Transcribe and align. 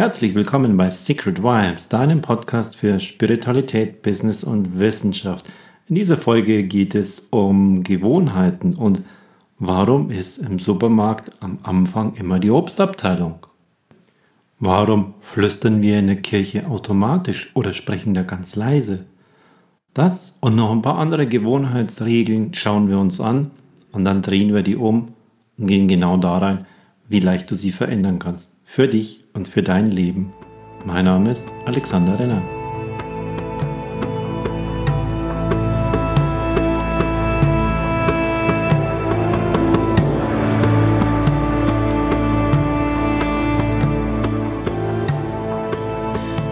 Herzlich 0.00 0.34
willkommen 0.34 0.78
bei 0.78 0.88
Secret 0.88 1.42
Vibes, 1.42 1.88
deinem 1.88 2.22
Podcast 2.22 2.74
für 2.74 2.98
Spiritualität, 2.98 4.00
Business 4.00 4.42
und 4.42 4.78
Wissenschaft. 4.78 5.52
In 5.88 5.94
dieser 5.94 6.16
Folge 6.16 6.62
geht 6.62 6.94
es 6.94 7.28
um 7.28 7.84
Gewohnheiten 7.84 8.72
und 8.76 9.02
warum 9.58 10.10
ist 10.10 10.38
im 10.38 10.58
Supermarkt 10.58 11.32
am 11.40 11.58
Anfang 11.64 12.14
immer 12.14 12.38
die 12.38 12.50
Obstabteilung? 12.50 13.46
Warum 14.58 15.12
flüstern 15.20 15.82
wir 15.82 15.98
in 15.98 16.06
der 16.06 16.22
Kirche 16.22 16.66
automatisch 16.66 17.50
oder 17.52 17.74
sprechen 17.74 18.14
da 18.14 18.22
ganz 18.22 18.56
leise? 18.56 19.04
Das 19.92 20.38
und 20.40 20.56
noch 20.56 20.72
ein 20.72 20.80
paar 20.80 20.96
andere 20.96 21.26
Gewohnheitsregeln 21.26 22.54
schauen 22.54 22.88
wir 22.88 22.98
uns 22.98 23.20
an 23.20 23.50
und 23.92 24.06
dann 24.06 24.22
drehen 24.22 24.54
wir 24.54 24.62
die 24.62 24.76
um 24.76 25.08
und 25.58 25.66
gehen 25.66 25.88
genau 25.88 26.16
da 26.16 26.38
rein, 26.38 26.64
wie 27.06 27.20
leicht 27.20 27.50
du 27.50 27.54
sie 27.54 27.70
verändern 27.70 28.18
kannst. 28.18 28.56
Für 28.72 28.86
dich 28.86 29.24
und 29.32 29.48
für 29.48 29.64
dein 29.64 29.90
Leben. 29.90 30.32
Mein 30.84 31.06
Name 31.06 31.32
ist 31.32 31.44
Alexander 31.66 32.16
Renner. 32.16 32.40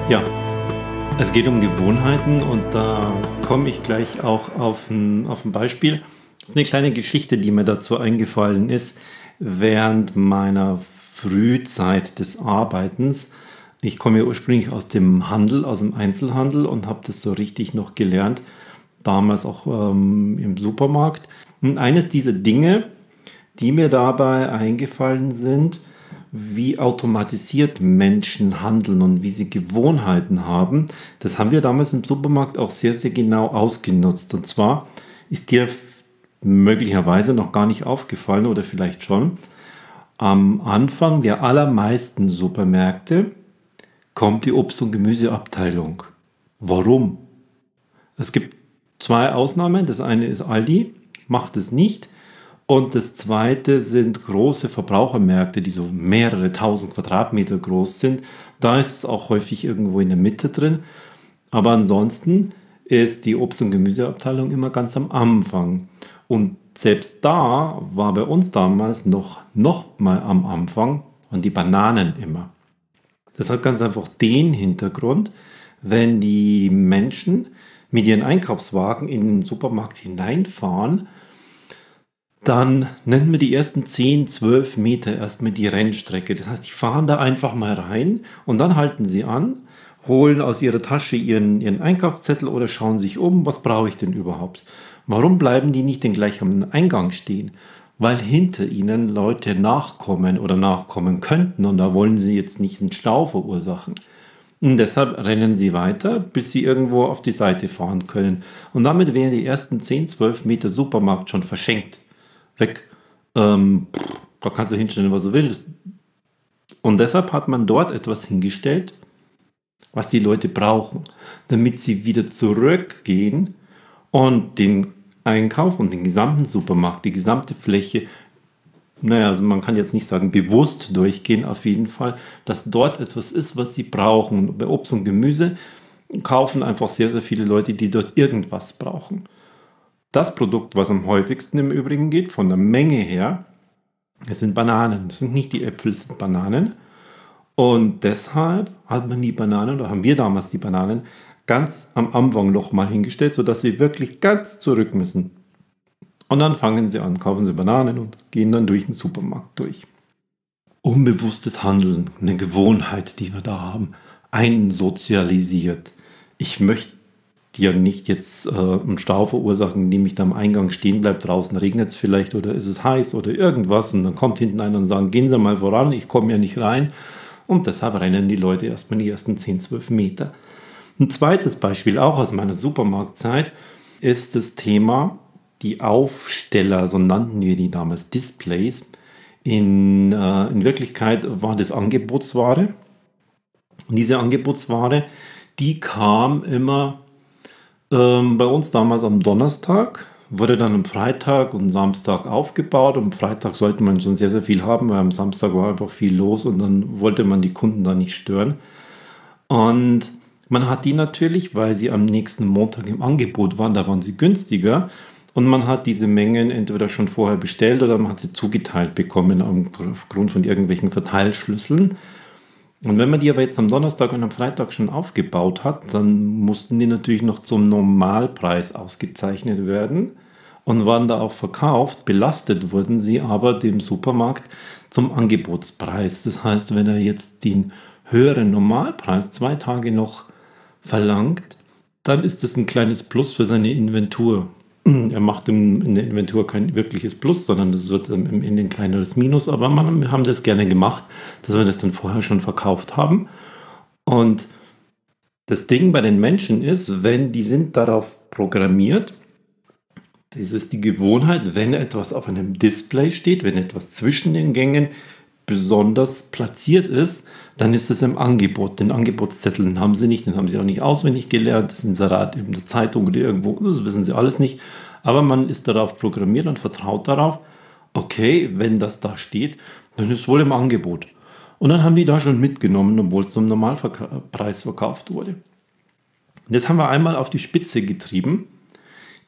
Ja, 0.08 0.24
es 1.20 1.32
geht 1.32 1.46
um 1.46 1.60
Gewohnheiten 1.60 2.42
und 2.42 2.64
da 2.74 3.12
komme 3.46 3.68
ich 3.68 3.84
gleich 3.84 4.24
auch 4.24 4.58
auf 4.58 4.90
ein, 4.90 5.28
auf 5.28 5.44
ein 5.44 5.52
Beispiel, 5.52 6.02
auf 6.48 6.56
eine 6.56 6.64
kleine 6.64 6.90
Geschichte, 6.90 7.38
die 7.38 7.52
mir 7.52 7.62
dazu 7.62 7.96
eingefallen 7.96 8.70
ist 8.70 8.98
während 9.38 10.16
meiner 10.16 10.80
Frühzeit 11.18 12.20
des 12.20 12.38
Arbeitens. 12.38 13.28
Ich 13.80 13.98
komme 13.98 14.18
ja 14.18 14.24
ursprünglich 14.24 14.70
aus 14.70 14.86
dem 14.86 15.28
Handel, 15.28 15.64
aus 15.64 15.80
dem 15.80 15.94
Einzelhandel 15.94 16.64
und 16.64 16.86
habe 16.86 17.00
das 17.04 17.22
so 17.22 17.32
richtig 17.32 17.74
noch 17.74 17.96
gelernt, 17.96 18.40
damals 19.02 19.44
auch 19.44 19.66
ähm, 19.66 20.38
im 20.38 20.56
Supermarkt. 20.56 21.28
Und 21.60 21.78
eines 21.78 22.08
dieser 22.08 22.32
Dinge, 22.32 22.84
die 23.58 23.72
mir 23.72 23.88
dabei 23.88 24.48
eingefallen 24.48 25.32
sind, 25.32 25.80
wie 26.30 26.78
automatisiert 26.78 27.80
Menschen 27.80 28.62
handeln 28.62 29.02
und 29.02 29.22
wie 29.24 29.30
sie 29.30 29.50
Gewohnheiten 29.50 30.46
haben, 30.46 30.86
das 31.18 31.36
haben 31.38 31.50
wir 31.50 31.62
damals 31.62 31.92
im 31.92 32.04
Supermarkt 32.04 32.58
auch 32.58 32.70
sehr, 32.70 32.94
sehr 32.94 33.10
genau 33.10 33.48
ausgenutzt. 33.48 34.34
Und 34.34 34.46
zwar 34.46 34.86
ist 35.30 35.50
dir 35.50 35.66
möglicherweise 36.44 37.34
noch 37.34 37.50
gar 37.50 37.66
nicht 37.66 37.84
aufgefallen 37.84 38.46
oder 38.46 38.62
vielleicht 38.62 39.02
schon, 39.02 39.38
am 40.18 40.60
Anfang 40.60 41.22
der 41.22 41.42
allermeisten 41.42 42.28
Supermärkte 42.28 43.30
kommt 44.14 44.44
die 44.44 44.52
Obst- 44.52 44.82
und 44.82 44.90
Gemüseabteilung. 44.90 46.02
Warum? 46.58 47.18
Es 48.16 48.32
gibt 48.32 48.56
zwei 48.98 49.32
Ausnahmen. 49.32 49.86
Das 49.86 50.00
eine 50.00 50.26
ist 50.26 50.42
Aldi, 50.42 50.92
macht 51.28 51.56
es 51.56 51.70
nicht. 51.70 52.08
Und 52.66 52.96
das 52.96 53.14
zweite 53.14 53.80
sind 53.80 54.24
große 54.24 54.68
Verbrauchermärkte, 54.68 55.62
die 55.62 55.70
so 55.70 55.84
mehrere 55.84 56.52
tausend 56.52 56.92
Quadratmeter 56.92 57.56
groß 57.56 58.00
sind. 58.00 58.22
Da 58.60 58.78
ist 58.78 58.98
es 58.98 59.04
auch 59.04 59.30
häufig 59.30 59.64
irgendwo 59.64 60.00
in 60.00 60.08
der 60.08 60.18
Mitte 60.18 60.48
drin. 60.48 60.80
Aber 61.50 61.70
ansonsten 61.70 62.50
ist 62.84 63.24
die 63.24 63.36
Obst- 63.36 63.62
und 63.62 63.70
Gemüseabteilung 63.70 64.50
immer 64.50 64.70
ganz 64.70 64.96
am 64.96 65.12
Anfang. 65.12 65.88
Und 66.26 66.56
selbst 66.78 67.24
da 67.24 67.82
war 67.92 68.14
bei 68.14 68.22
uns 68.22 68.52
damals 68.52 69.04
noch, 69.04 69.40
noch 69.52 69.98
mal 69.98 70.22
am 70.22 70.46
Anfang 70.46 71.02
und 71.28 71.44
die 71.44 71.50
Bananen 71.50 72.14
immer. 72.22 72.50
Das 73.36 73.50
hat 73.50 73.64
ganz 73.64 73.82
einfach 73.82 74.06
den 74.06 74.52
Hintergrund, 74.52 75.32
wenn 75.82 76.20
die 76.20 76.70
Menschen 76.70 77.48
mit 77.90 78.06
ihren 78.06 78.22
Einkaufswagen 78.22 79.08
in 79.08 79.22
den 79.22 79.42
Supermarkt 79.42 79.96
hineinfahren, 79.96 81.08
dann 82.44 82.86
nennen 83.04 83.32
wir 83.32 83.40
die 83.40 83.52
ersten 83.52 83.84
10, 83.84 84.28
12 84.28 84.76
Meter 84.76 85.16
erstmal 85.16 85.50
die 85.50 85.66
Rennstrecke. 85.66 86.36
Das 86.36 86.48
heißt, 86.48 86.64
die 86.64 86.70
fahren 86.70 87.08
da 87.08 87.18
einfach 87.18 87.54
mal 87.54 87.74
rein 87.74 88.20
und 88.46 88.58
dann 88.58 88.76
halten 88.76 89.04
sie 89.04 89.24
an, 89.24 89.62
holen 90.06 90.40
aus 90.40 90.62
ihrer 90.62 90.80
Tasche 90.80 91.16
ihren, 91.16 91.60
ihren 91.60 91.82
Einkaufszettel 91.82 92.46
oder 92.46 92.68
schauen 92.68 93.00
sich 93.00 93.18
um, 93.18 93.44
was 93.44 93.62
brauche 93.62 93.88
ich 93.88 93.96
denn 93.96 94.12
überhaupt. 94.12 94.62
Warum 95.08 95.38
bleiben 95.38 95.72
die 95.72 95.82
nicht 95.82 96.04
denn 96.04 96.12
gleich 96.12 96.42
am 96.42 96.66
Eingang 96.70 97.10
stehen? 97.12 97.52
Weil 97.98 98.18
hinter 98.18 98.66
ihnen 98.66 99.08
Leute 99.08 99.54
nachkommen 99.54 100.38
oder 100.38 100.54
nachkommen 100.54 101.20
könnten 101.20 101.64
und 101.64 101.78
da 101.78 101.94
wollen 101.94 102.18
sie 102.18 102.36
jetzt 102.36 102.60
nicht 102.60 102.80
einen 102.80 102.92
Stau 102.92 103.24
verursachen. 103.24 103.94
Und 104.60 104.76
deshalb 104.76 105.24
rennen 105.24 105.56
sie 105.56 105.72
weiter, 105.72 106.20
bis 106.20 106.50
sie 106.50 106.62
irgendwo 106.62 107.04
auf 107.04 107.22
die 107.22 107.32
Seite 107.32 107.68
fahren 107.68 108.06
können. 108.06 108.42
Und 108.74 108.84
damit 108.84 109.14
wären 109.14 109.30
die 109.30 109.46
ersten 109.46 109.80
10, 109.80 110.08
12 110.08 110.44
Meter 110.44 110.68
Supermarkt 110.68 111.30
schon 111.30 111.42
verschenkt. 111.42 111.98
Weg. 112.58 112.82
Ähm, 113.34 113.86
da 114.40 114.50
kannst 114.50 114.74
du 114.74 114.76
hinstellen, 114.76 115.10
was 115.10 115.22
du 115.22 115.32
willst. 115.32 115.64
Und 116.82 116.98
deshalb 116.98 117.32
hat 117.32 117.48
man 117.48 117.66
dort 117.66 117.92
etwas 117.92 118.26
hingestellt, 118.26 118.92
was 119.92 120.08
die 120.10 120.18
Leute 120.18 120.48
brauchen, 120.48 121.02
damit 121.48 121.80
sie 121.80 122.04
wieder 122.04 122.26
zurückgehen 122.26 123.54
und 124.10 124.58
den 124.58 124.97
Einkauf 125.28 125.78
und 125.78 125.92
den 125.92 126.04
gesamten 126.04 126.44
Supermarkt, 126.44 127.04
die 127.04 127.12
gesamte 127.12 127.54
Fläche, 127.54 128.06
naja, 129.00 129.28
also 129.28 129.42
man 129.42 129.60
kann 129.60 129.76
jetzt 129.76 129.94
nicht 129.94 130.06
sagen 130.06 130.32
bewusst 130.32 130.96
durchgehen, 130.96 131.44
auf 131.44 131.64
jeden 131.64 131.86
Fall, 131.86 132.16
dass 132.44 132.64
dort 132.64 132.98
etwas 132.98 133.30
ist, 133.30 133.56
was 133.56 133.74
sie 133.74 133.84
brauchen. 133.84 134.58
Bei 134.58 134.66
Obst 134.66 134.92
und 134.92 135.04
Gemüse 135.04 135.56
kaufen 136.22 136.62
einfach 136.62 136.88
sehr, 136.88 137.10
sehr 137.10 137.22
viele 137.22 137.44
Leute, 137.44 137.74
die 137.74 137.90
dort 137.90 138.18
irgendwas 138.18 138.72
brauchen. 138.72 139.24
Das 140.10 140.34
Produkt, 140.34 140.74
was 140.74 140.90
am 140.90 141.06
häufigsten 141.06 141.58
im 141.58 141.70
Übrigen 141.70 142.10
geht, 142.10 142.32
von 142.32 142.48
der 142.48 142.56
Menge 142.56 142.96
her, 142.96 143.44
es 144.26 144.40
sind 144.40 144.54
Bananen. 144.54 145.08
Das 145.08 145.18
sind 145.20 145.32
nicht 145.32 145.52
die 145.52 145.62
Äpfel, 145.62 145.92
es 145.92 146.04
sind 146.04 146.18
Bananen. 146.18 146.74
Und 147.54 148.04
deshalb 148.04 148.70
hat 148.86 149.08
man 149.08 149.20
die 149.20 149.32
Bananen, 149.32 149.80
oder 149.80 149.90
haben 149.90 150.04
wir 150.04 150.16
damals 150.16 150.48
die 150.48 150.58
Bananen, 150.58 151.02
ganz 151.48 151.90
am 151.94 152.14
Anfang 152.14 152.50
nochmal 152.50 152.86
hingestellt, 152.86 153.34
sodass 153.34 153.62
sie 153.62 153.80
wirklich 153.80 154.20
ganz 154.20 154.60
zurück 154.60 154.94
müssen. 154.94 155.30
Und 156.28 156.38
dann 156.40 156.56
fangen 156.56 156.90
sie 156.90 157.00
an, 157.00 157.18
kaufen 157.18 157.46
sie 157.46 157.54
Bananen 157.54 157.98
und 157.98 158.16
gehen 158.30 158.52
dann 158.52 158.66
durch 158.66 158.86
den 158.86 158.94
Supermarkt 158.94 159.58
durch. 159.58 159.86
Unbewusstes 160.82 161.64
Handeln, 161.64 162.04
eine 162.20 162.36
Gewohnheit, 162.36 163.18
die 163.18 163.32
wir 163.32 163.40
da 163.40 163.60
haben, 163.60 163.92
einsozialisiert. 164.30 165.92
Ich 166.36 166.60
möchte 166.60 166.92
ja 167.56 167.72
nicht 167.72 168.08
jetzt 168.08 168.46
äh, 168.46 168.50
einen 168.50 168.98
Stau 168.98 169.24
verursachen, 169.24 169.84
indem 169.84 170.04
ich 170.04 170.14
da 170.14 170.24
am 170.24 170.34
Eingang 170.34 170.70
stehen 170.70 171.00
bleibe, 171.00 171.18
draußen 171.18 171.56
regnet 171.56 171.88
es 171.88 171.96
vielleicht 171.96 172.34
oder 172.34 172.54
ist 172.54 172.66
es 172.66 172.84
heiß 172.84 173.14
oder 173.14 173.32
irgendwas 173.32 173.94
und 173.94 174.04
dann 174.04 174.14
kommt 174.14 174.38
hinten 174.38 174.60
einer 174.60 174.78
und 174.78 174.86
sagt, 174.86 175.10
gehen 175.12 175.30
Sie 175.30 175.38
mal 175.38 175.56
voran, 175.56 175.92
ich 175.92 176.08
komme 176.08 176.30
ja 176.30 176.38
nicht 176.38 176.58
rein. 176.58 176.92
Und 177.46 177.66
deshalb 177.66 177.98
rennen 177.98 178.28
die 178.28 178.36
Leute 178.36 178.66
erstmal 178.66 178.98
die 178.98 179.08
ersten 179.08 179.38
10, 179.38 179.60
12 179.60 179.90
Meter. 179.90 180.32
Ein 181.00 181.10
zweites 181.10 181.56
Beispiel, 181.56 181.98
auch 181.98 182.18
aus 182.18 182.32
meiner 182.32 182.54
Supermarktzeit, 182.54 183.52
ist 184.00 184.34
das 184.34 184.54
Thema 184.54 185.18
die 185.62 185.80
Aufsteller, 185.80 186.88
so 186.88 186.98
nannten 186.98 187.40
wir 187.40 187.56
die 187.56 187.70
damals, 187.70 188.10
Displays. 188.10 188.90
In, 189.42 190.12
äh, 190.12 190.46
in 190.48 190.64
Wirklichkeit 190.64 191.26
war 191.42 191.56
das 191.56 191.72
Angebotsware. 191.72 192.74
Und 193.88 193.96
diese 193.96 194.18
Angebotsware, 194.18 195.04
die 195.58 195.80
kam 195.80 196.44
immer 196.44 197.00
ähm, 197.90 198.36
bei 198.38 198.44
uns 198.44 198.70
damals 198.70 199.02
am 199.02 199.20
Donnerstag, 199.20 200.06
wurde 200.30 200.56
dann 200.56 200.74
am 200.74 200.84
Freitag 200.84 201.54
und 201.54 201.70
Samstag 201.70 202.26
aufgebaut. 202.26 202.96
Am 202.96 203.12
Freitag 203.12 203.54
sollte 203.54 203.82
man 203.82 204.00
schon 204.00 204.16
sehr, 204.16 204.30
sehr 204.30 204.42
viel 204.42 204.62
haben, 204.62 204.90
weil 204.90 204.98
am 204.98 205.10
Samstag 205.10 205.54
war 205.54 205.70
einfach 205.70 205.90
viel 205.90 206.14
los 206.14 206.44
und 206.44 206.58
dann 206.58 207.00
wollte 207.00 207.24
man 207.24 207.40
die 207.40 207.52
Kunden 207.52 207.84
da 207.84 207.94
nicht 207.94 208.14
stören. 208.14 208.54
Und 209.46 210.10
man 210.48 210.68
hat 210.68 210.84
die 210.84 210.92
natürlich, 210.92 211.54
weil 211.54 211.74
sie 211.74 211.90
am 211.90 212.04
nächsten 212.04 212.46
Montag 212.46 212.88
im 212.88 213.02
Angebot 213.02 213.58
waren, 213.58 213.74
da 213.74 213.86
waren 213.86 214.02
sie 214.02 214.16
günstiger. 214.16 214.88
Und 215.34 215.46
man 215.46 215.66
hat 215.66 215.86
diese 215.86 216.06
Mengen 216.06 216.50
entweder 216.50 216.88
schon 216.88 217.06
vorher 217.06 217.36
bestellt 217.36 217.82
oder 217.82 217.96
man 217.98 218.12
hat 218.12 218.20
sie 218.20 218.32
zugeteilt 218.32 218.94
bekommen 218.94 219.42
aufgrund 219.42 220.30
von 220.30 220.42
irgendwelchen 220.42 220.90
Verteilschlüsseln. 220.90 221.96
Und 222.84 222.98
wenn 222.98 223.10
man 223.10 223.20
die 223.20 223.30
aber 223.30 223.42
jetzt 223.42 223.58
am 223.58 223.68
Donnerstag 223.68 224.12
und 224.12 224.22
am 224.22 224.30
Freitag 224.30 224.72
schon 224.72 224.88
aufgebaut 224.88 225.64
hat, 225.64 225.94
dann 225.94 226.24
mussten 226.24 226.78
die 226.78 226.86
natürlich 226.86 227.22
noch 227.22 227.40
zum 227.40 227.64
Normalpreis 227.64 228.74
ausgezeichnet 228.74 229.66
werden 229.66 230.12
und 230.64 230.86
waren 230.86 231.08
da 231.08 231.20
auch 231.20 231.32
verkauft. 231.32 232.04
Belastet 232.04 232.72
wurden 232.72 233.00
sie 233.00 233.20
aber 233.20 233.54
dem 233.54 233.80
Supermarkt 233.80 234.44
zum 234.90 235.12
Angebotspreis. 235.12 236.22
Das 236.22 236.44
heißt, 236.44 236.74
wenn 236.74 236.86
er 236.86 236.98
jetzt 236.98 237.44
den 237.44 237.72
höheren 238.04 238.50
Normalpreis 238.50 239.30
zwei 239.32 239.56
Tage 239.56 239.90
noch 239.90 240.24
verlangt, 240.80 241.56
dann 242.02 242.24
ist 242.24 242.42
das 242.42 242.56
ein 242.56 242.66
kleines 242.66 243.02
Plus 243.02 243.34
für 243.34 243.44
seine 243.44 243.72
Inventur. 243.72 244.48
er 244.84 245.20
macht 245.20 245.48
in 245.48 245.94
der 245.94 246.04
Inventur 246.04 246.46
kein 246.46 246.74
wirkliches 246.74 247.14
Plus, 247.14 247.46
sondern 247.46 247.72
das 247.72 247.90
wird 247.90 248.08
im 248.08 248.42
Ende 248.42 248.62
ein 248.62 248.68
kleineres 248.68 249.16
Minus. 249.16 249.48
Aber 249.48 249.68
man, 249.68 250.00
wir 250.00 250.10
haben 250.10 250.24
das 250.24 250.42
gerne 250.42 250.66
gemacht, 250.66 251.04
dass 251.42 251.56
wir 251.56 251.64
das 251.64 251.78
dann 251.78 251.92
vorher 251.92 252.22
schon 252.22 252.40
verkauft 252.40 252.96
haben. 252.96 253.28
Und 254.04 254.46
das 255.46 255.66
Ding 255.66 255.92
bei 255.92 256.00
den 256.00 256.20
Menschen 256.20 256.62
ist, 256.62 257.02
wenn 257.02 257.32
die 257.32 257.42
sind 257.42 257.76
darauf 257.76 258.14
programmiert, 258.30 259.14
das 260.30 260.52
ist 260.52 260.72
die 260.72 260.80
Gewohnheit, 260.80 261.54
wenn 261.54 261.72
etwas 261.72 262.12
auf 262.12 262.28
einem 262.28 262.58
Display 262.58 263.10
steht, 263.10 263.44
wenn 263.44 263.56
etwas 263.56 263.90
zwischen 263.90 264.34
den 264.34 264.52
Gängen 264.52 264.88
besonders 265.48 266.22
platziert 266.22 266.86
ist, 266.86 267.26
dann 267.56 267.74
ist 267.74 267.90
es 267.90 268.02
im 268.02 268.18
Angebot. 268.18 268.78
Den 268.78 268.92
Angebotszettel 268.92 269.64
den 269.64 269.80
haben 269.80 269.96
sie 269.96 270.06
nicht, 270.06 270.26
den 270.26 270.36
haben 270.36 270.46
sie 270.46 270.58
auch 270.58 270.64
nicht 270.64 270.82
auswendig 270.82 271.28
gelernt. 271.30 271.72
Das 271.72 271.82
Inserat 271.82 272.36
in 272.36 272.52
der 272.52 272.66
Zeitung 272.66 273.06
oder 273.06 273.18
irgendwo, 273.18 273.58
das 273.58 273.82
wissen 273.82 274.04
sie 274.04 274.14
alles 274.14 274.38
nicht. 274.38 274.60
Aber 275.02 275.22
man 275.22 275.48
ist 275.48 275.66
darauf 275.66 275.96
programmiert 275.96 276.46
und 276.46 276.58
vertraut 276.58 277.08
darauf, 277.08 277.38
okay, 277.94 278.50
wenn 278.52 278.78
das 278.78 279.00
da 279.00 279.16
steht, 279.16 279.56
dann 279.96 280.10
ist 280.10 280.20
es 280.20 280.28
wohl 280.28 280.42
im 280.42 280.52
Angebot. 280.52 281.06
Und 281.58 281.70
dann 281.70 281.82
haben 281.82 281.96
die 281.96 282.04
da 282.04 282.20
schon 282.20 282.38
mitgenommen, 282.38 283.00
obwohl 283.00 283.24
es 283.24 283.32
zum 283.32 283.46
Normalpreis 283.46 284.62
verkauft 284.62 285.10
wurde. 285.10 285.30
Und 285.30 286.54
das 286.54 286.68
haben 286.68 286.76
wir 286.76 286.90
einmal 286.90 287.16
auf 287.16 287.30
die 287.30 287.38
Spitze 287.38 287.82
getrieben, 287.82 288.48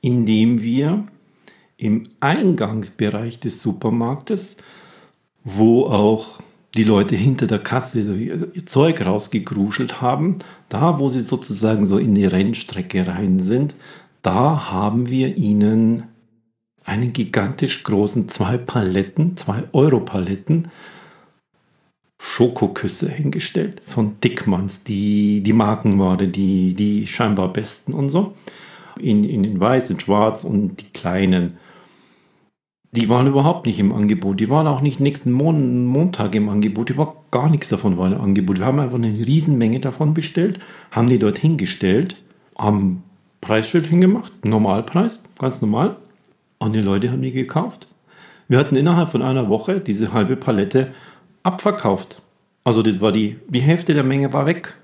indem 0.03 0.61
wir 0.61 1.05
im 1.79 2.03
Eingangsbereich 2.21 3.41
des 3.41 3.63
Supermarktes 3.63 4.59
wo 5.45 5.87
auch 5.87 6.41
die 6.75 6.85
Leute 6.85 7.17
hinter 7.17 7.47
der 7.47 7.59
Kasse 7.59 8.01
ihr 8.01 8.67
Zeug 8.67 9.05
rausgegruschelt 9.05 10.01
haben, 10.01 10.37
da 10.69 10.99
wo 10.99 11.09
sie 11.11 11.21
sozusagen 11.21 11.87
so 11.87 11.99
in 11.99 12.15
die 12.15 12.27
Rennstrecke 12.27 13.07
rein 13.07 13.41
sind, 13.41 13.75
da 14.23 14.71
haben 14.71 15.09
wir 15.09 15.37
ihnen 15.37 16.05
einen 16.85 17.13
gigantisch 17.13 17.83
großen 17.83 18.29
zwei 18.29 18.57
Paletten, 18.57 19.37
zwei 19.37 19.65
Euro 19.73 20.01
Paletten 20.01 20.69
Schokoküsse 22.23 23.09
hingestellt 23.09 23.81
von 23.87 24.21
Dickmanns, 24.21 24.85
die, 24.85 25.41
die 25.41 25.55
Markenware, 25.55 26.29
die, 26.29 26.75
die 26.75 27.07
scheinbar 27.07 27.51
besten 27.51 27.95
und 27.95 28.11
so. 28.11 28.35
In, 29.01 29.25
in, 29.25 29.45
in 29.45 29.59
weiß, 29.59 29.89
in 29.89 29.99
schwarz 29.99 30.45
und 30.45 30.83
die 30.83 30.91
kleinen 30.93 31.57
die 32.93 33.09
waren 33.09 33.29
überhaupt 33.29 33.67
nicht 33.67 33.79
im 33.79 33.93
Angebot. 33.93 34.41
Die 34.41 34.49
waren 34.49 34.67
auch 34.67 34.81
nicht 34.81 34.99
nächsten 34.99 35.31
Mon 35.31 35.85
Montag 35.85 36.35
im 36.35 36.49
Angebot. 36.49 36.89
Die 36.89 36.97
war 36.97 37.15
gar 37.31 37.49
nichts 37.49 37.69
davon 37.69 37.97
war 37.97 38.11
im 38.11 38.21
Angebot. 38.21 38.59
Wir 38.59 38.67
haben 38.67 38.81
einfach 38.81 38.99
eine 38.99 39.13
Riesenmenge 39.13 39.81
davon 39.81 40.13
bestellt, 40.13 40.59
haben 40.91 41.09
die 41.09 41.19
dort 41.19 41.39
hingestellt, 41.39 42.17
haben 42.59 43.05
Preisschild 43.41 43.87
hingemacht, 43.87 44.45
Normalpreis, 44.45 45.21
ganz 45.39 45.63
normal. 45.63 45.97
Und 46.59 46.75
die 46.75 46.81
Leute 46.81 47.11
haben 47.11 47.23
die 47.23 47.33
gekauft. 47.33 47.89
Wir 48.49 48.59
hatten 48.59 48.77
innerhalb 48.77 49.11
von 49.11 49.23
einer 49.23 49.49
Woche 49.49 49.81
diese 49.81 50.13
halbe 50.13 50.37
Palette 50.37 50.89
abverkauft. 51.45 52.21
Also 52.65 52.83
das 52.83 53.01
war 53.01 53.13
die, 53.13 53.37
die 53.49 53.61
Hälfte 53.61 53.95
der 53.95 54.05
Menge 54.05 54.33
war 54.33 54.47
weg. 54.47 54.75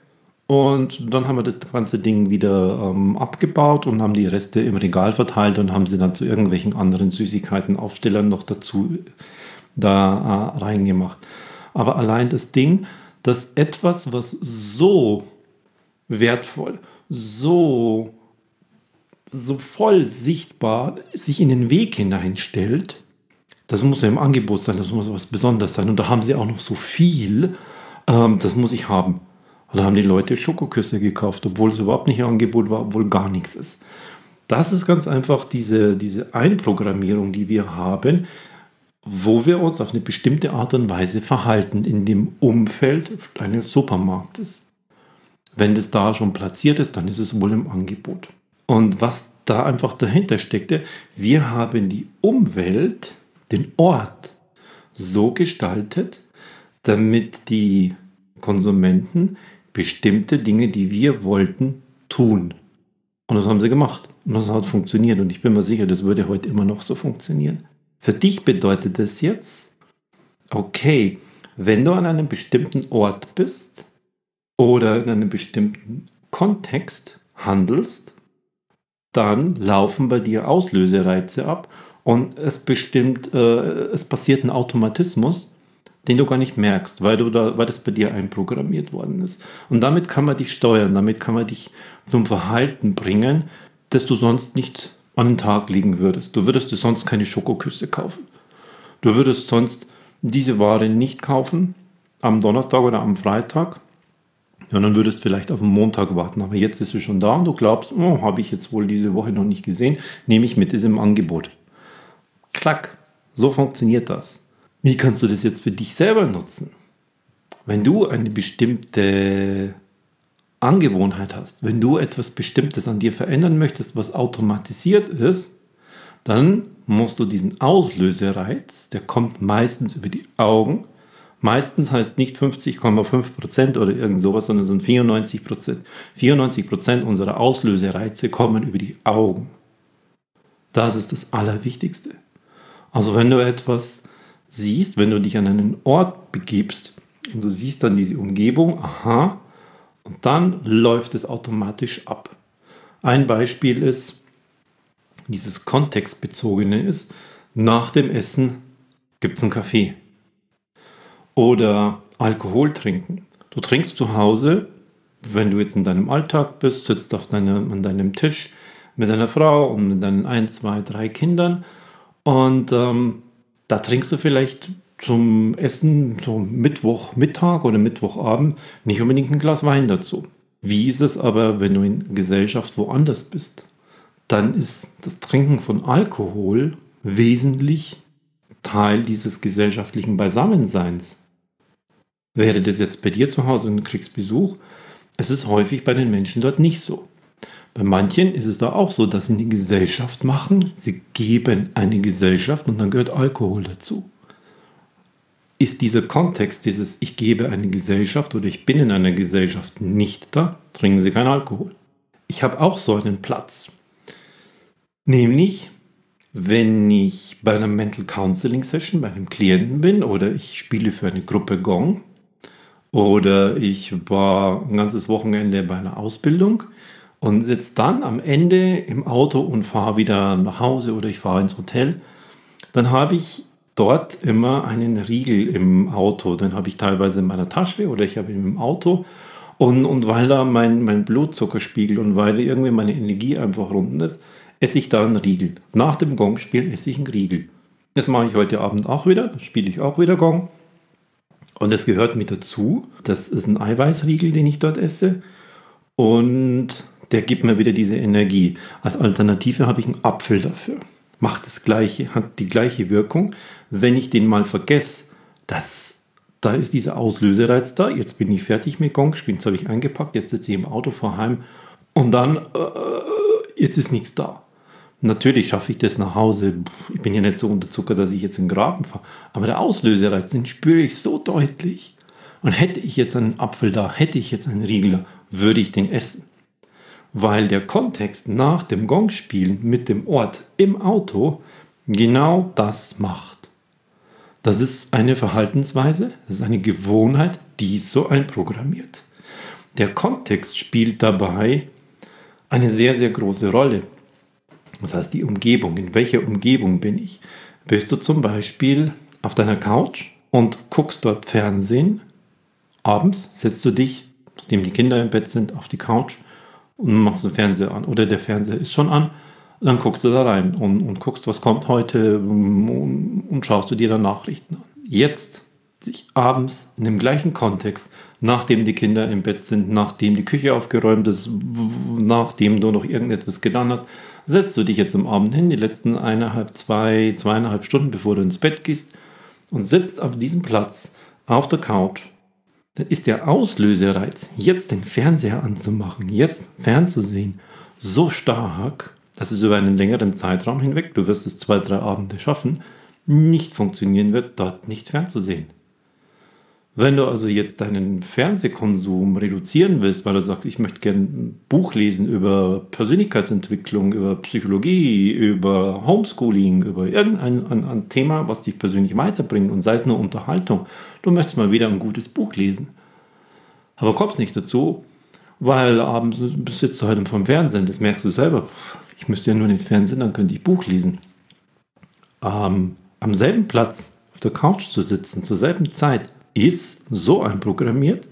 Und 0.46 1.12
dann 1.12 1.26
haben 1.26 1.36
wir 1.36 1.42
das 1.42 1.58
ganze 1.72 1.98
Ding 1.98 2.30
wieder 2.30 2.78
ähm, 2.80 3.18
abgebaut 3.18 3.86
und 3.86 4.00
haben 4.00 4.14
die 4.14 4.26
Reste 4.26 4.60
im 4.60 4.76
Regal 4.76 5.12
verteilt 5.12 5.58
und 5.58 5.72
haben 5.72 5.86
sie 5.86 5.98
dann 5.98 6.14
zu 6.14 6.24
irgendwelchen 6.24 6.76
anderen 6.76 7.10
Süßigkeiten, 7.10 7.76
Aufstellern 7.76 8.28
noch 8.28 8.44
dazu 8.44 8.98
da 9.74 10.54
äh, 10.56 10.58
reingemacht. 10.58 11.18
Aber 11.74 11.96
allein 11.96 12.28
das 12.28 12.52
Ding, 12.52 12.86
dass 13.22 13.52
etwas, 13.56 14.12
was 14.12 14.30
so 14.30 15.24
wertvoll, 16.06 16.78
so, 17.08 18.14
so 19.30 19.58
voll 19.58 20.04
sichtbar 20.04 20.96
sich 21.12 21.40
in 21.40 21.48
den 21.48 21.70
Weg 21.70 21.96
hineinstellt, 21.96 23.02
das 23.66 23.82
muss 23.82 24.02
ja 24.02 24.08
im 24.08 24.18
Angebot 24.18 24.62
sein, 24.62 24.76
das 24.76 24.92
muss 24.92 25.10
was 25.10 25.26
Besonderes 25.26 25.74
sein. 25.74 25.88
Und 25.88 25.96
da 25.96 26.08
haben 26.08 26.22
sie 26.22 26.36
auch 26.36 26.46
noch 26.46 26.60
so 26.60 26.76
viel, 26.76 27.56
ähm, 28.06 28.38
das 28.38 28.54
muss 28.54 28.70
ich 28.70 28.88
haben. 28.88 29.20
Und 29.72 29.78
da 29.78 29.84
haben 29.84 29.96
die 29.96 30.02
Leute 30.02 30.36
Schokoküsse 30.36 31.00
gekauft, 31.00 31.44
obwohl 31.46 31.70
es 31.70 31.78
überhaupt 31.78 32.06
nicht 32.06 32.18
im 32.18 32.26
Angebot 32.26 32.70
war, 32.70 32.82
obwohl 32.82 33.08
gar 33.08 33.28
nichts 33.28 33.54
ist. 33.54 33.78
Das 34.48 34.72
ist 34.72 34.86
ganz 34.86 35.08
einfach 35.08 35.44
diese, 35.44 35.96
diese 35.96 36.34
Einprogrammierung, 36.34 37.32
die 37.32 37.48
wir 37.48 37.74
haben, 37.74 38.26
wo 39.04 39.46
wir 39.46 39.60
uns 39.60 39.80
auf 39.80 39.92
eine 39.92 40.00
bestimmte 40.00 40.52
Art 40.52 40.74
und 40.74 40.90
Weise 40.90 41.20
verhalten 41.20 41.84
in 41.84 42.04
dem 42.04 42.34
Umfeld 42.40 43.10
eines 43.38 43.70
Supermarktes. 43.72 44.62
Wenn 45.56 45.74
das 45.74 45.90
da 45.90 46.12
schon 46.12 46.32
platziert 46.32 46.78
ist, 46.78 46.96
dann 46.96 47.08
ist 47.08 47.18
es 47.18 47.40
wohl 47.40 47.52
im 47.52 47.70
Angebot. 47.70 48.28
Und 48.66 49.00
was 49.00 49.30
da 49.44 49.64
einfach 49.64 49.94
dahinter 49.94 50.38
steckte, 50.38 50.82
wir 51.16 51.50
haben 51.50 51.88
die 51.88 52.08
Umwelt, 52.20 53.14
den 53.52 53.72
Ort 53.76 54.32
so 54.92 55.30
gestaltet, 55.30 56.20
damit 56.82 57.48
die 57.48 57.94
Konsumenten 58.40 59.36
bestimmte 59.76 60.38
Dinge, 60.38 60.68
die 60.68 60.90
wir 60.90 61.22
wollten, 61.22 61.82
tun. 62.08 62.54
Und 63.26 63.36
das 63.36 63.46
haben 63.46 63.60
sie 63.60 63.68
gemacht. 63.68 64.08
Und 64.24 64.32
das 64.32 64.48
hat 64.48 64.64
funktioniert. 64.64 65.20
Und 65.20 65.30
ich 65.30 65.42
bin 65.42 65.52
mir 65.52 65.62
sicher, 65.62 65.84
das 65.86 66.02
würde 66.02 66.28
heute 66.28 66.48
immer 66.48 66.64
noch 66.64 66.80
so 66.80 66.94
funktionieren. 66.94 67.64
Für 67.98 68.14
dich 68.14 68.42
bedeutet 68.42 68.98
das 68.98 69.20
jetzt, 69.20 69.70
okay, 70.50 71.18
wenn 71.58 71.84
du 71.84 71.92
an 71.92 72.06
einem 72.06 72.26
bestimmten 72.26 72.90
Ort 72.90 73.34
bist 73.34 73.84
oder 74.56 75.02
in 75.02 75.10
einem 75.10 75.28
bestimmten 75.28 76.06
Kontext 76.30 77.20
handelst, 77.34 78.14
dann 79.12 79.56
laufen 79.56 80.08
bei 80.08 80.20
dir 80.20 80.48
Auslösereize 80.48 81.44
ab 81.44 81.68
und 82.02 82.38
es 82.38 82.58
bestimmt, 82.58 83.34
äh, 83.34 83.88
es 83.92 84.06
passiert 84.06 84.42
ein 84.42 84.50
Automatismus, 84.50 85.52
den 86.08 86.16
du 86.16 86.26
gar 86.26 86.38
nicht 86.38 86.56
merkst, 86.56 87.02
weil, 87.02 87.16
du 87.16 87.30
da, 87.30 87.58
weil 87.58 87.66
das 87.66 87.80
bei 87.80 87.90
dir 87.90 88.14
einprogrammiert 88.14 88.92
worden 88.92 89.22
ist. 89.22 89.42
Und 89.68 89.80
damit 89.80 90.08
kann 90.08 90.24
man 90.24 90.36
dich 90.36 90.52
steuern, 90.52 90.94
damit 90.94 91.20
kann 91.20 91.34
man 91.34 91.46
dich 91.46 91.70
zum 92.04 92.26
Verhalten 92.26 92.94
bringen, 92.94 93.44
das 93.90 94.06
du 94.06 94.14
sonst 94.14 94.56
nicht 94.56 94.92
an 95.16 95.28
den 95.28 95.38
Tag 95.38 95.70
legen 95.70 95.98
würdest. 95.98 96.36
Du 96.36 96.46
würdest 96.46 96.70
dir 96.70 96.76
sonst 96.76 97.06
keine 97.06 97.24
Schokoküsse 97.24 97.88
kaufen. 97.88 98.26
Du 99.00 99.14
würdest 99.14 99.48
sonst 99.48 99.86
diese 100.22 100.58
Ware 100.58 100.88
nicht 100.88 101.22
kaufen 101.22 101.74
am 102.20 102.40
Donnerstag 102.40 102.80
oder 102.80 103.00
am 103.00 103.16
Freitag. 103.16 103.80
Dann 104.70 104.96
würdest 104.96 105.20
vielleicht 105.20 105.52
auf 105.52 105.60
den 105.60 105.68
Montag 105.68 106.14
warten. 106.16 106.42
Aber 106.42 106.54
jetzt 106.54 106.80
ist 106.80 106.90
sie 106.90 107.00
schon 107.00 107.20
da 107.20 107.34
und 107.34 107.44
du 107.44 107.52
glaubst, 107.52 107.92
oh, 107.92 108.20
habe 108.20 108.40
ich 108.40 108.50
jetzt 108.50 108.72
wohl 108.72 108.86
diese 108.86 109.14
Woche 109.14 109.30
noch 109.30 109.44
nicht 109.44 109.64
gesehen, 109.64 109.98
nehme 110.26 110.44
ich 110.44 110.56
mit, 110.56 110.72
ist 110.72 110.84
im 110.84 110.98
Angebot. 110.98 111.50
Klack, 112.52 112.98
so 113.34 113.50
funktioniert 113.50 114.10
das. 114.10 114.45
Wie 114.86 114.96
kannst 114.96 115.20
du 115.20 115.26
das 115.26 115.42
jetzt 115.42 115.64
für 115.64 115.72
dich 115.72 115.96
selber 115.96 116.26
nutzen? 116.26 116.70
Wenn 117.64 117.82
du 117.82 118.06
eine 118.06 118.30
bestimmte 118.30 119.74
Angewohnheit 120.60 121.34
hast, 121.34 121.60
wenn 121.60 121.80
du 121.80 121.98
etwas 121.98 122.30
Bestimmtes 122.30 122.86
an 122.86 123.00
dir 123.00 123.12
verändern 123.12 123.58
möchtest, 123.58 123.96
was 123.96 124.14
automatisiert 124.14 125.08
ist, 125.08 125.58
dann 126.22 126.66
musst 126.86 127.18
du 127.18 127.24
diesen 127.24 127.60
Auslösereiz, 127.60 128.88
der 128.88 129.00
kommt 129.00 129.42
meistens 129.42 129.94
über 129.94 130.08
die 130.08 130.22
Augen. 130.36 130.84
Meistens 131.40 131.90
heißt 131.90 132.16
nicht 132.16 132.36
50,5% 132.36 133.78
oder 133.78 133.92
irgend 133.92 134.22
sowas, 134.22 134.46
sondern 134.46 134.66
so 134.66 134.74
94%. 134.74 135.78
94% 136.16 137.02
unserer 137.02 137.40
Auslösereize 137.40 138.28
kommen 138.28 138.62
über 138.62 138.78
die 138.78 138.98
Augen. 139.02 139.50
Das 140.72 140.94
ist 140.94 141.10
das 141.10 141.32
Allerwichtigste. 141.32 142.10
Also 142.92 143.16
wenn 143.16 143.30
du 143.30 143.44
etwas 143.44 144.04
siehst, 144.56 144.96
wenn 144.96 145.10
du 145.10 145.20
dich 145.20 145.36
an 145.36 145.46
einen 145.46 145.76
Ort 145.84 146.32
begibst 146.32 146.94
und 147.32 147.44
du 147.44 147.48
siehst 147.48 147.82
dann 147.82 147.96
diese 147.96 148.18
Umgebung, 148.18 148.82
aha, 148.82 149.40
und 150.02 150.24
dann 150.24 150.64
läuft 150.64 151.14
es 151.14 151.26
automatisch 151.26 152.06
ab. 152.06 152.34
Ein 153.02 153.26
Beispiel 153.26 153.82
ist, 153.82 154.20
dieses 155.28 155.64
kontextbezogene 155.64 156.80
ist, 156.80 157.12
nach 157.54 157.90
dem 157.90 158.10
Essen 158.10 158.62
gibt 159.20 159.38
es 159.38 159.42
einen 159.42 159.52
Kaffee. 159.52 159.94
Oder 161.34 162.02
Alkohol 162.18 162.72
trinken. 162.72 163.26
Du 163.50 163.60
trinkst 163.60 163.96
zu 163.96 164.14
Hause, 164.14 164.68
wenn 165.22 165.50
du 165.50 165.58
jetzt 165.58 165.76
in 165.76 165.84
deinem 165.84 166.08
Alltag 166.08 166.60
bist, 166.60 166.86
sitzt 166.86 167.12
auf 167.14 167.26
deinem, 167.26 167.72
an 167.72 167.82
deinem 167.82 168.14
Tisch 168.14 168.50
mit 168.94 169.10
deiner 169.10 169.28
Frau 169.28 169.72
und 169.72 169.88
mit 169.88 170.02
deinen 170.02 170.24
ein, 170.24 170.48
zwei, 170.48 170.80
drei 170.80 171.08
Kindern 171.08 171.64
und 172.22 172.72
ähm, 172.72 173.22
da 173.68 173.78
trinkst 173.78 174.10
du 174.12 174.16
vielleicht 174.16 174.70
zum 174.98 175.54
Essen, 175.54 176.18
so 176.18 176.38
Mittwochmittag 176.38 177.64
oder 177.64 177.78
Mittwochabend, 177.78 178.58
nicht 178.84 179.00
unbedingt 179.02 179.30
ein 179.30 179.38
Glas 179.38 179.64
Wein 179.64 179.88
dazu. 179.88 180.26
Wie 180.62 180.88
ist 180.88 181.00
es 181.00 181.18
aber, 181.18 181.60
wenn 181.60 181.74
du 181.74 181.82
in 181.82 182.14
Gesellschaft 182.14 182.78
woanders 182.78 183.24
bist? 183.24 183.64
Dann 184.28 184.54
ist 184.54 184.88
das 185.02 185.20
Trinken 185.20 185.60
von 185.60 185.84
Alkohol 185.84 186.76
wesentlich 187.02 188.02
Teil 188.62 189.02
dieses 189.02 189.40
gesellschaftlichen 189.40 190.16
Beisammenseins. 190.16 191.18
Wäre 192.34 192.60
das 192.60 192.80
jetzt 192.80 193.02
bei 193.02 193.10
dir 193.10 193.30
zu 193.30 193.46
Hause 193.46 193.68
und 193.68 193.76
du 193.76 193.82
kriegst 193.82 194.14
Besuch, 194.14 194.56
es 195.16 195.30
ist 195.30 195.46
häufig 195.46 195.84
bei 195.84 195.94
den 195.94 196.10
Menschen 196.10 196.42
dort 196.42 196.58
nicht 196.58 196.80
so. 196.80 197.08
Bei 197.76 197.82
manchen 197.82 198.34
ist 198.34 198.46
es 198.46 198.56
da 198.56 198.72
auch 198.72 198.90
so, 198.90 199.04
dass 199.04 199.26
sie 199.26 199.34
eine 199.34 199.44
Gesellschaft 199.44 200.24
machen, 200.24 200.72
sie 200.76 201.02
geben 201.12 201.68
eine 201.74 202.00
Gesellschaft 202.00 202.68
und 202.68 202.80
dann 202.80 202.90
gehört 202.90 203.12
Alkohol 203.12 203.64
dazu. 203.64 204.08
Ist 205.58 205.82
dieser 205.82 206.00
Kontext, 206.00 206.64
dieses 206.64 206.96
Ich 207.00 207.16
gebe 207.16 207.50
eine 207.50 207.68
Gesellschaft 207.68 208.34
oder 208.34 208.46
ich 208.46 208.64
bin 208.64 208.78
in 208.78 208.90
einer 208.90 209.12
Gesellschaft 209.12 209.82
nicht 209.82 210.34
da, 210.34 210.58
trinken 210.72 211.02
sie 211.02 211.10
keinen 211.10 211.26
Alkohol. 211.26 211.74
Ich 212.28 212.42
habe 212.42 212.62
auch 212.62 212.78
so 212.78 212.94
einen 212.94 213.20
Platz. 213.20 213.70
Nämlich, 215.04 215.68
wenn 216.32 216.90
ich 216.90 217.36
bei 217.42 217.56
einer 217.56 217.68
Mental 217.68 218.06
Counseling 218.06 218.62
Session 218.62 219.02
bei 219.02 219.12
einem 219.12 219.28
Klienten 219.28 219.82
bin 219.82 220.02
oder 220.02 220.32
ich 220.32 220.58
spiele 220.58 220.92
für 220.92 221.08
eine 221.08 221.20
Gruppe 221.20 221.58
Gong 221.58 222.00
oder 222.90 223.58
ich 223.58 223.92
war 224.08 224.62
ein 224.66 224.78
ganzes 224.78 225.10
Wochenende 225.10 225.62
bei 225.62 225.76
einer 225.76 225.98
Ausbildung 225.98 226.62
und 227.20 227.42
sitze 227.42 227.72
dann 227.74 228.02
am 228.02 228.20
Ende 228.20 228.78
im 228.78 229.06
Auto 229.06 229.40
und 229.40 229.62
fahre 229.62 229.96
wieder 229.96 230.36
nach 230.36 230.60
Hause 230.60 230.94
oder 230.94 231.08
ich 231.08 231.18
fahre 231.18 231.40
ins 231.40 231.56
Hotel, 231.56 232.00
dann 232.72 232.90
habe 232.90 233.14
ich 233.14 233.44
dort 233.74 234.22
immer 234.22 234.64
einen 234.64 234.96
Riegel 234.96 235.48
im 235.48 235.88
Auto. 235.88 236.36
Den 236.36 236.52
habe 236.52 236.68
ich 236.68 236.76
teilweise 236.76 237.20
in 237.20 237.26
meiner 237.26 237.48
Tasche 237.48 237.88
oder 237.88 238.04
ich 238.04 238.18
habe 238.18 238.32
ihn 238.32 238.44
im 238.44 238.58
Auto. 238.58 239.04
Und, 239.58 239.86
und 239.86 240.06
weil 240.06 240.28
da 240.28 240.44
mein, 240.44 240.82
mein 240.82 241.04
Blutzuckerspiegel 241.04 241.98
und 241.98 242.16
weil 242.16 242.40
irgendwie 242.40 242.70
meine 242.70 242.92
Energie 242.94 243.38
einfach 243.38 243.70
runden 243.70 244.00
ist, 244.00 244.22
esse 244.60 244.78
ich 244.78 244.88
da 244.88 245.04
einen 245.04 245.16
Riegel. 245.16 245.54
Nach 245.72 245.96
dem 245.96 246.16
Gongspiel 246.16 246.72
esse 246.72 246.90
ich 246.90 246.96
einen 246.96 247.06
Riegel. 247.06 247.48
Das 247.94 248.08
mache 248.08 248.26
ich 248.26 248.34
heute 248.34 248.60
Abend 248.60 248.86
auch 248.88 249.06
wieder. 249.06 249.28
Da 249.28 249.38
spiele 249.38 249.68
ich 249.68 249.80
auch 249.80 249.98
wieder 249.98 250.16
Gong. 250.16 250.48
Und 251.58 251.72
das 251.72 251.86
gehört 251.86 252.16
mit 252.16 252.30
dazu. 252.30 252.86
Das 253.02 253.28
ist 253.28 253.46
ein 253.46 253.58
Eiweißriegel, 253.58 254.32
den 254.32 254.46
ich 254.46 254.58
dort 254.58 254.76
esse. 254.76 255.22
Und 255.94 256.84
der 257.10 257.22
gibt 257.22 257.44
mir 257.44 257.58
wieder 257.58 257.72
diese 257.72 257.96
Energie. 257.96 258.54
Als 258.82 258.96
Alternative 258.96 259.66
habe 259.66 259.80
ich 259.80 259.86
einen 259.86 260.04
Apfel 260.04 260.40
dafür. 260.40 260.76
Macht 261.20 261.46
das 261.46 261.62
gleiche, 261.62 262.14
hat 262.14 262.38
die 262.38 262.46
gleiche 262.46 262.90
Wirkung. 262.90 263.34
Wenn 263.70 263.96
ich 263.96 264.10
den 264.10 264.26
mal 264.26 264.44
vergesse, 264.44 265.04
dass 265.46 265.96
da 266.40 266.54
ist 266.54 266.74
dieser 266.74 266.96
Auslösereiz 266.96 267.74
da, 267.74 267.88
jetzt 267.88 268.18
bin 268.18 268.30
ich 268.30 268.42
fertig 268.42 268.78
mit 268.78 268.92
Gong 268.92 269.16
spielen, 269.16 269.38
habe 269.44 269.56
ich 269.56 269.68
eingepackt, 269.68 270.14
jetzt 270.14 270.30
sitze 270.30 270.52
ich 270.52 270.58
im 270.58 270.66
Auto 270.66 270.90
vor 270.90 271.16
heim 271.16 271.42
und 271.94 272.12
dann, 272.12 272.36
äh, 272.36 272.40
jetzt 273.56 273.78
ist 273.78 273.90
nichts 273.90 274.14
da. 274.14 274.42
Natürlich 275.00 275.48
schaffe 275.48 275.72
ich 275.72 275.78
das 275.78 275.98
nach 275.98 276.14
Hause. 276.14 276.54
Ich 276.92 277.00
bin 277.00 277.14
ja 277.14 277.20
nicht 277.20 277.38
so 277.38 277.48
unter 277.48 277.70
Zucker, 277.70 277.94
dass 277.94 278.12
ich 278.12 278.22
jetzt 278.22 278.38
in 278.38 278.44
den 278.44 278.54
Graben 278.54 278.84
fahre. 278.84 279.04
Aber 279.32 279.46
der 279.46 279.58
Auslösereiz, 279.58 280.30
den 280.30 280.46
spüre 280.46 280.80
ich 280.80 280.96
so 280.96 281.18
deutlich. 281.18 281.96
Und 282.42 282.52
hätte 282.52 282.80
ich 282.80 282.96
jetzt 282.96 283.16
einen 283.16 283.40
Apfel 283.40 283.72
da, 283.72 283.92
hätte 283.92 284.18
ich 284.18 284.30
jetzt 284.30 284.46
einen 284.46 284.64
Riegel 284.64 285.04
würde 285.30 285.60
ich 285.60 285.72
den 285.72 285.90
essen 285.90 286.24
weil 287.18 287.48
der 287.48 287.66
Kontext 287.66 288.28
nach 288.28 288.62
dem 288.62 288.86
Gongspielen 288.86 289.60
mit 289.62 289.88
dem 289.88 290.06
Ort 290.06 290.42
im 290.58 290.82
Auto 290.82 291.40
genau 291.86 292.52
das 292.56 292.98
macht. 292.98 293.48
Das 294.42 294.60
ist 294.60 294.92
eine 294.92 295.16
Verhaltensweise, 295.16 296.12
das 296.26 296.36
ist 296.36 296.42
eine 296.42 296.58
Gewohnheit, 296.58 297.38
die 297.58 297.78
so 297.78 298.10
einprogrammiert. 298.10 299.02
Der 299.78 299.94
Kontext 299.94 300.58
spielt 300.58 301.02
dabei 301.02 301.68
eine 302.50 302.68
sehr, 302.68 302.94
sehr 302.94 303.08
große 303.08 303.50
Rolle. 303.50 303.84
Das 304.82 304.92
heißt, 304.92 305.14
die 305.14 305.24
Umgebung, 305.24 305.78
in 305.78 305.94
welcher 305.94 306.22
Umgebung 306.22 306.80
bin 306.80 306.98
ich? 306.98 307.20
Bist 307.66 307.90
du 307.90 307.96
zum 307.96 308.20
Beispiel 308.20 308.92
auf 309.22 309.34
deiner 309.34 309.56
Couch 309.56 310.10
und 310.30 310.68
guckst 310.68 311.06
dort 311.06 311.24
Fernsehen? 311.24 312.02
Abends 312.82 313.30
setzt 313.32 313.64
du 313.64 313.70
dich, 313.70 314.06
nachdem 314.36 314.62
die 314.62 314.70
Kinder 314.70 315.00
im 315.00 315.08
Bett 315.08 315.30
sind, 315.30 315.56
auf 315.56 315.68
die 315.68 315.78
Couch 315.78 316.18
und 316.76 316.94
machst 316.94 317.24
den 317.24 317.32
Fernseher 317.32 317.72
an. 317.72 317.84
Oder 317.84 318.06
der 318.06 318.18
Fernseher 318.18 318.60
ist 318.60 318.72
schon 318.72 318.88
an, 318.88 319.10
dann 319.60 319.78
guckst 319.78 320.04
du 320.04 320.10
da 320.10 320.22
rein 320.22 320.54
und, 320.54 320.82
und 320.82 321.00
guckst, 321.00 321.26
was 321.26 321.40
kommt 321.40 321.68
heute 321.68 322.18
und, 322.18 323.24
und 323.28 323.46
schaust 323.46 323.70
du 323.70 323.74
dir 323.74 323.88
dann 323.88 324.02
Nachrichten 324.02 324.56
an. 324.56 324.62
Jetzt, 324.88 325.42
sich 325.82 326.06
abends 326.14 326.70
in 326.76 326.84
dem 326.84 326.98
gleichen 326.98 327.32
Kontext, 327.32 327.92
nachdem 328.20 328.64
die 328.64 328.74
Kinder 328.74 329.08
im 329.08 329.22
Bett 329.22 329.44
sind, 329.44 329.70
nachdem 329.70 330.14
die 330.14 330.24
Küche 330.24 330.54
aufgeräumt 330.54 331.06
ist, 331.06 331.30
nachdem 331.98 332.60
du 332.60 332.70
noch 332.70 332.84
irgendetwas 332.84 333.40
getan 333.40 333.70
hast, 333.70 333.84
setzt 334.26 334.56
du 334.56 334.64
dich 334.64 334.76
jetzt 334.76 334.94
am 334.94 335.06
Abend 335.06 335.34
hin, 335.34 335.50
die 335.50 335.56
letzten 335.56 335.96
eineinhalb, 335.96 336.56
zwei, 336.56 337.14
zweieinhalb 337.16 337.64
Stunden, 337.64 337.90
bevor 337.90 338.16
du 338.16 338.22
ins 338.22 338.38
Bett 338.38 338.64
gehst, 338.64 338.92
und 339.50 339.64
sitzt 339.64 340.02
auf 340.02 340.16
diesem 340.16 340.42
Platz 340.42 340.92
auf 341.26 341.48
der 341.48 341.60
Couch 341.60 342.10
dann 342.76 342.86
ist 342.88 343.06
der 343.06 343.26
Auslösereiz, 343.26 344.28
jetzt 344.36 344.70
den 344.70 344.84
Fernseher 344.84 345.42
anzumachen, 345.42 346.08
jetzt 346.10 346.48
fernzusehen, 346.58 347.40
so 347.78 348.10
stark, 348.10 348.94
dass 349.16 349.30
es 349.30 349.42
über 349.42 349.56
einen 349.56 349.76
längeren 349.76 350.12
Zeitraum 350.12 350.60
hinweg, 350.60 350.94
du 350.94 351.06
wirst 351.06 351.26
es 351.26 351.38
zwei, 351.38 351.58
drei 351.58 351.78
Abende 351.78 352.18
schaffen, 352.18 352.62
nicht 353.06 353.54
funktionieren 353.54 354.12
wird, 354.12 354.38
dort 354.38 354.68
nicht 354.68 354.90
fernzusehen. 354.90 355.46
Wenn 356.78 356.98
du 356.98 357.06
also 357.06 357.26
jetzt 357.26 357.62
deinen 357.62 358.02
Fernsehkonsum 358.02 359.16
reduzieren 359.16 359.80
willst, 359.80 360.04
weil 360.04 360.12
du 360.12 360.20
sagst, 360.20 360.44
ich 360.44 360.58
möchte 360.58 360.80
gerne 360.80 360.98
ein 360.98 361.40
Buch 361.48 361.72
lesen 361.72 362.06
über 362.06 362.66
Persönlichkeitsentwicklung, 362.70 363.94
über 363.94 364.16
Psychologie, 364.16 365.10
über 365.10 365.86
Homeschooling, 365.86 366.62
über 366.64 366.86
irgendein 366.86 367.46
ein, 367.46 367.64
ein 367.64 367.88
Thema, 367.88 368.28
was 368.28 368.42
dich 368.42 368.58
persönlich 368.58 368.94
weiterbringt 368.94 369.50
und 369.50 369.62
sei 369.62 369.76
es 369.76 369.86
nur 369.86 369.98
Unterhaltung, 369.98 370.66
du 371.00 371.10
möchtest 371.10 371.38
mal 371.38 371.50
wieder 371.50 371.66
ein 371.66 371.78
gutes 371.78 372.10
Buch 372.10 372.34
lesen. 372.34 372.68
Aber 373.76 373.94
kommst 373.94 374.18
nicht 374.18 374.36
dazu, 374.36 374.84
weil 375.40 375.80
abends 375.80 376.18
sitzt 376.50 376.82
du 376.82 376.88
halt 376.88 377.08
vom 377.08 377.24
Fernsehen, 377.24 377.64
das 377.64 377.80
merkst 377.80 378.04
du 378.04 378.10
selber. 378.10 378.50
Ich 378.98 379.08
müsste 379.08 379.30
ja 379.30 379.36
nur 379.36 379.48
den 379.48 379.60
Fernsehen, 379.60 380.00
dann 380.00 380.12
könnte 380.12 380.34
ich 380.34 380.44
Buch 380.44 380.66
lesen. 380.66 380.98
Ähm, 382.22 382.76
am 383.00 383.14
selben 383.14 383.48
Platz 383.48 383.96
auf 384.12 384.20
der 384.20 384.30
Couch 384.30 384.68
zu 384.68 384.82
sitzen, 384.82 385.22
zur 385.22 385.38
selben 385.38 385.72
Zeit, 385.72 386.12
ist 386.36 386.82
so 386.90 387.22
einprogrammiert, 387.22 388.08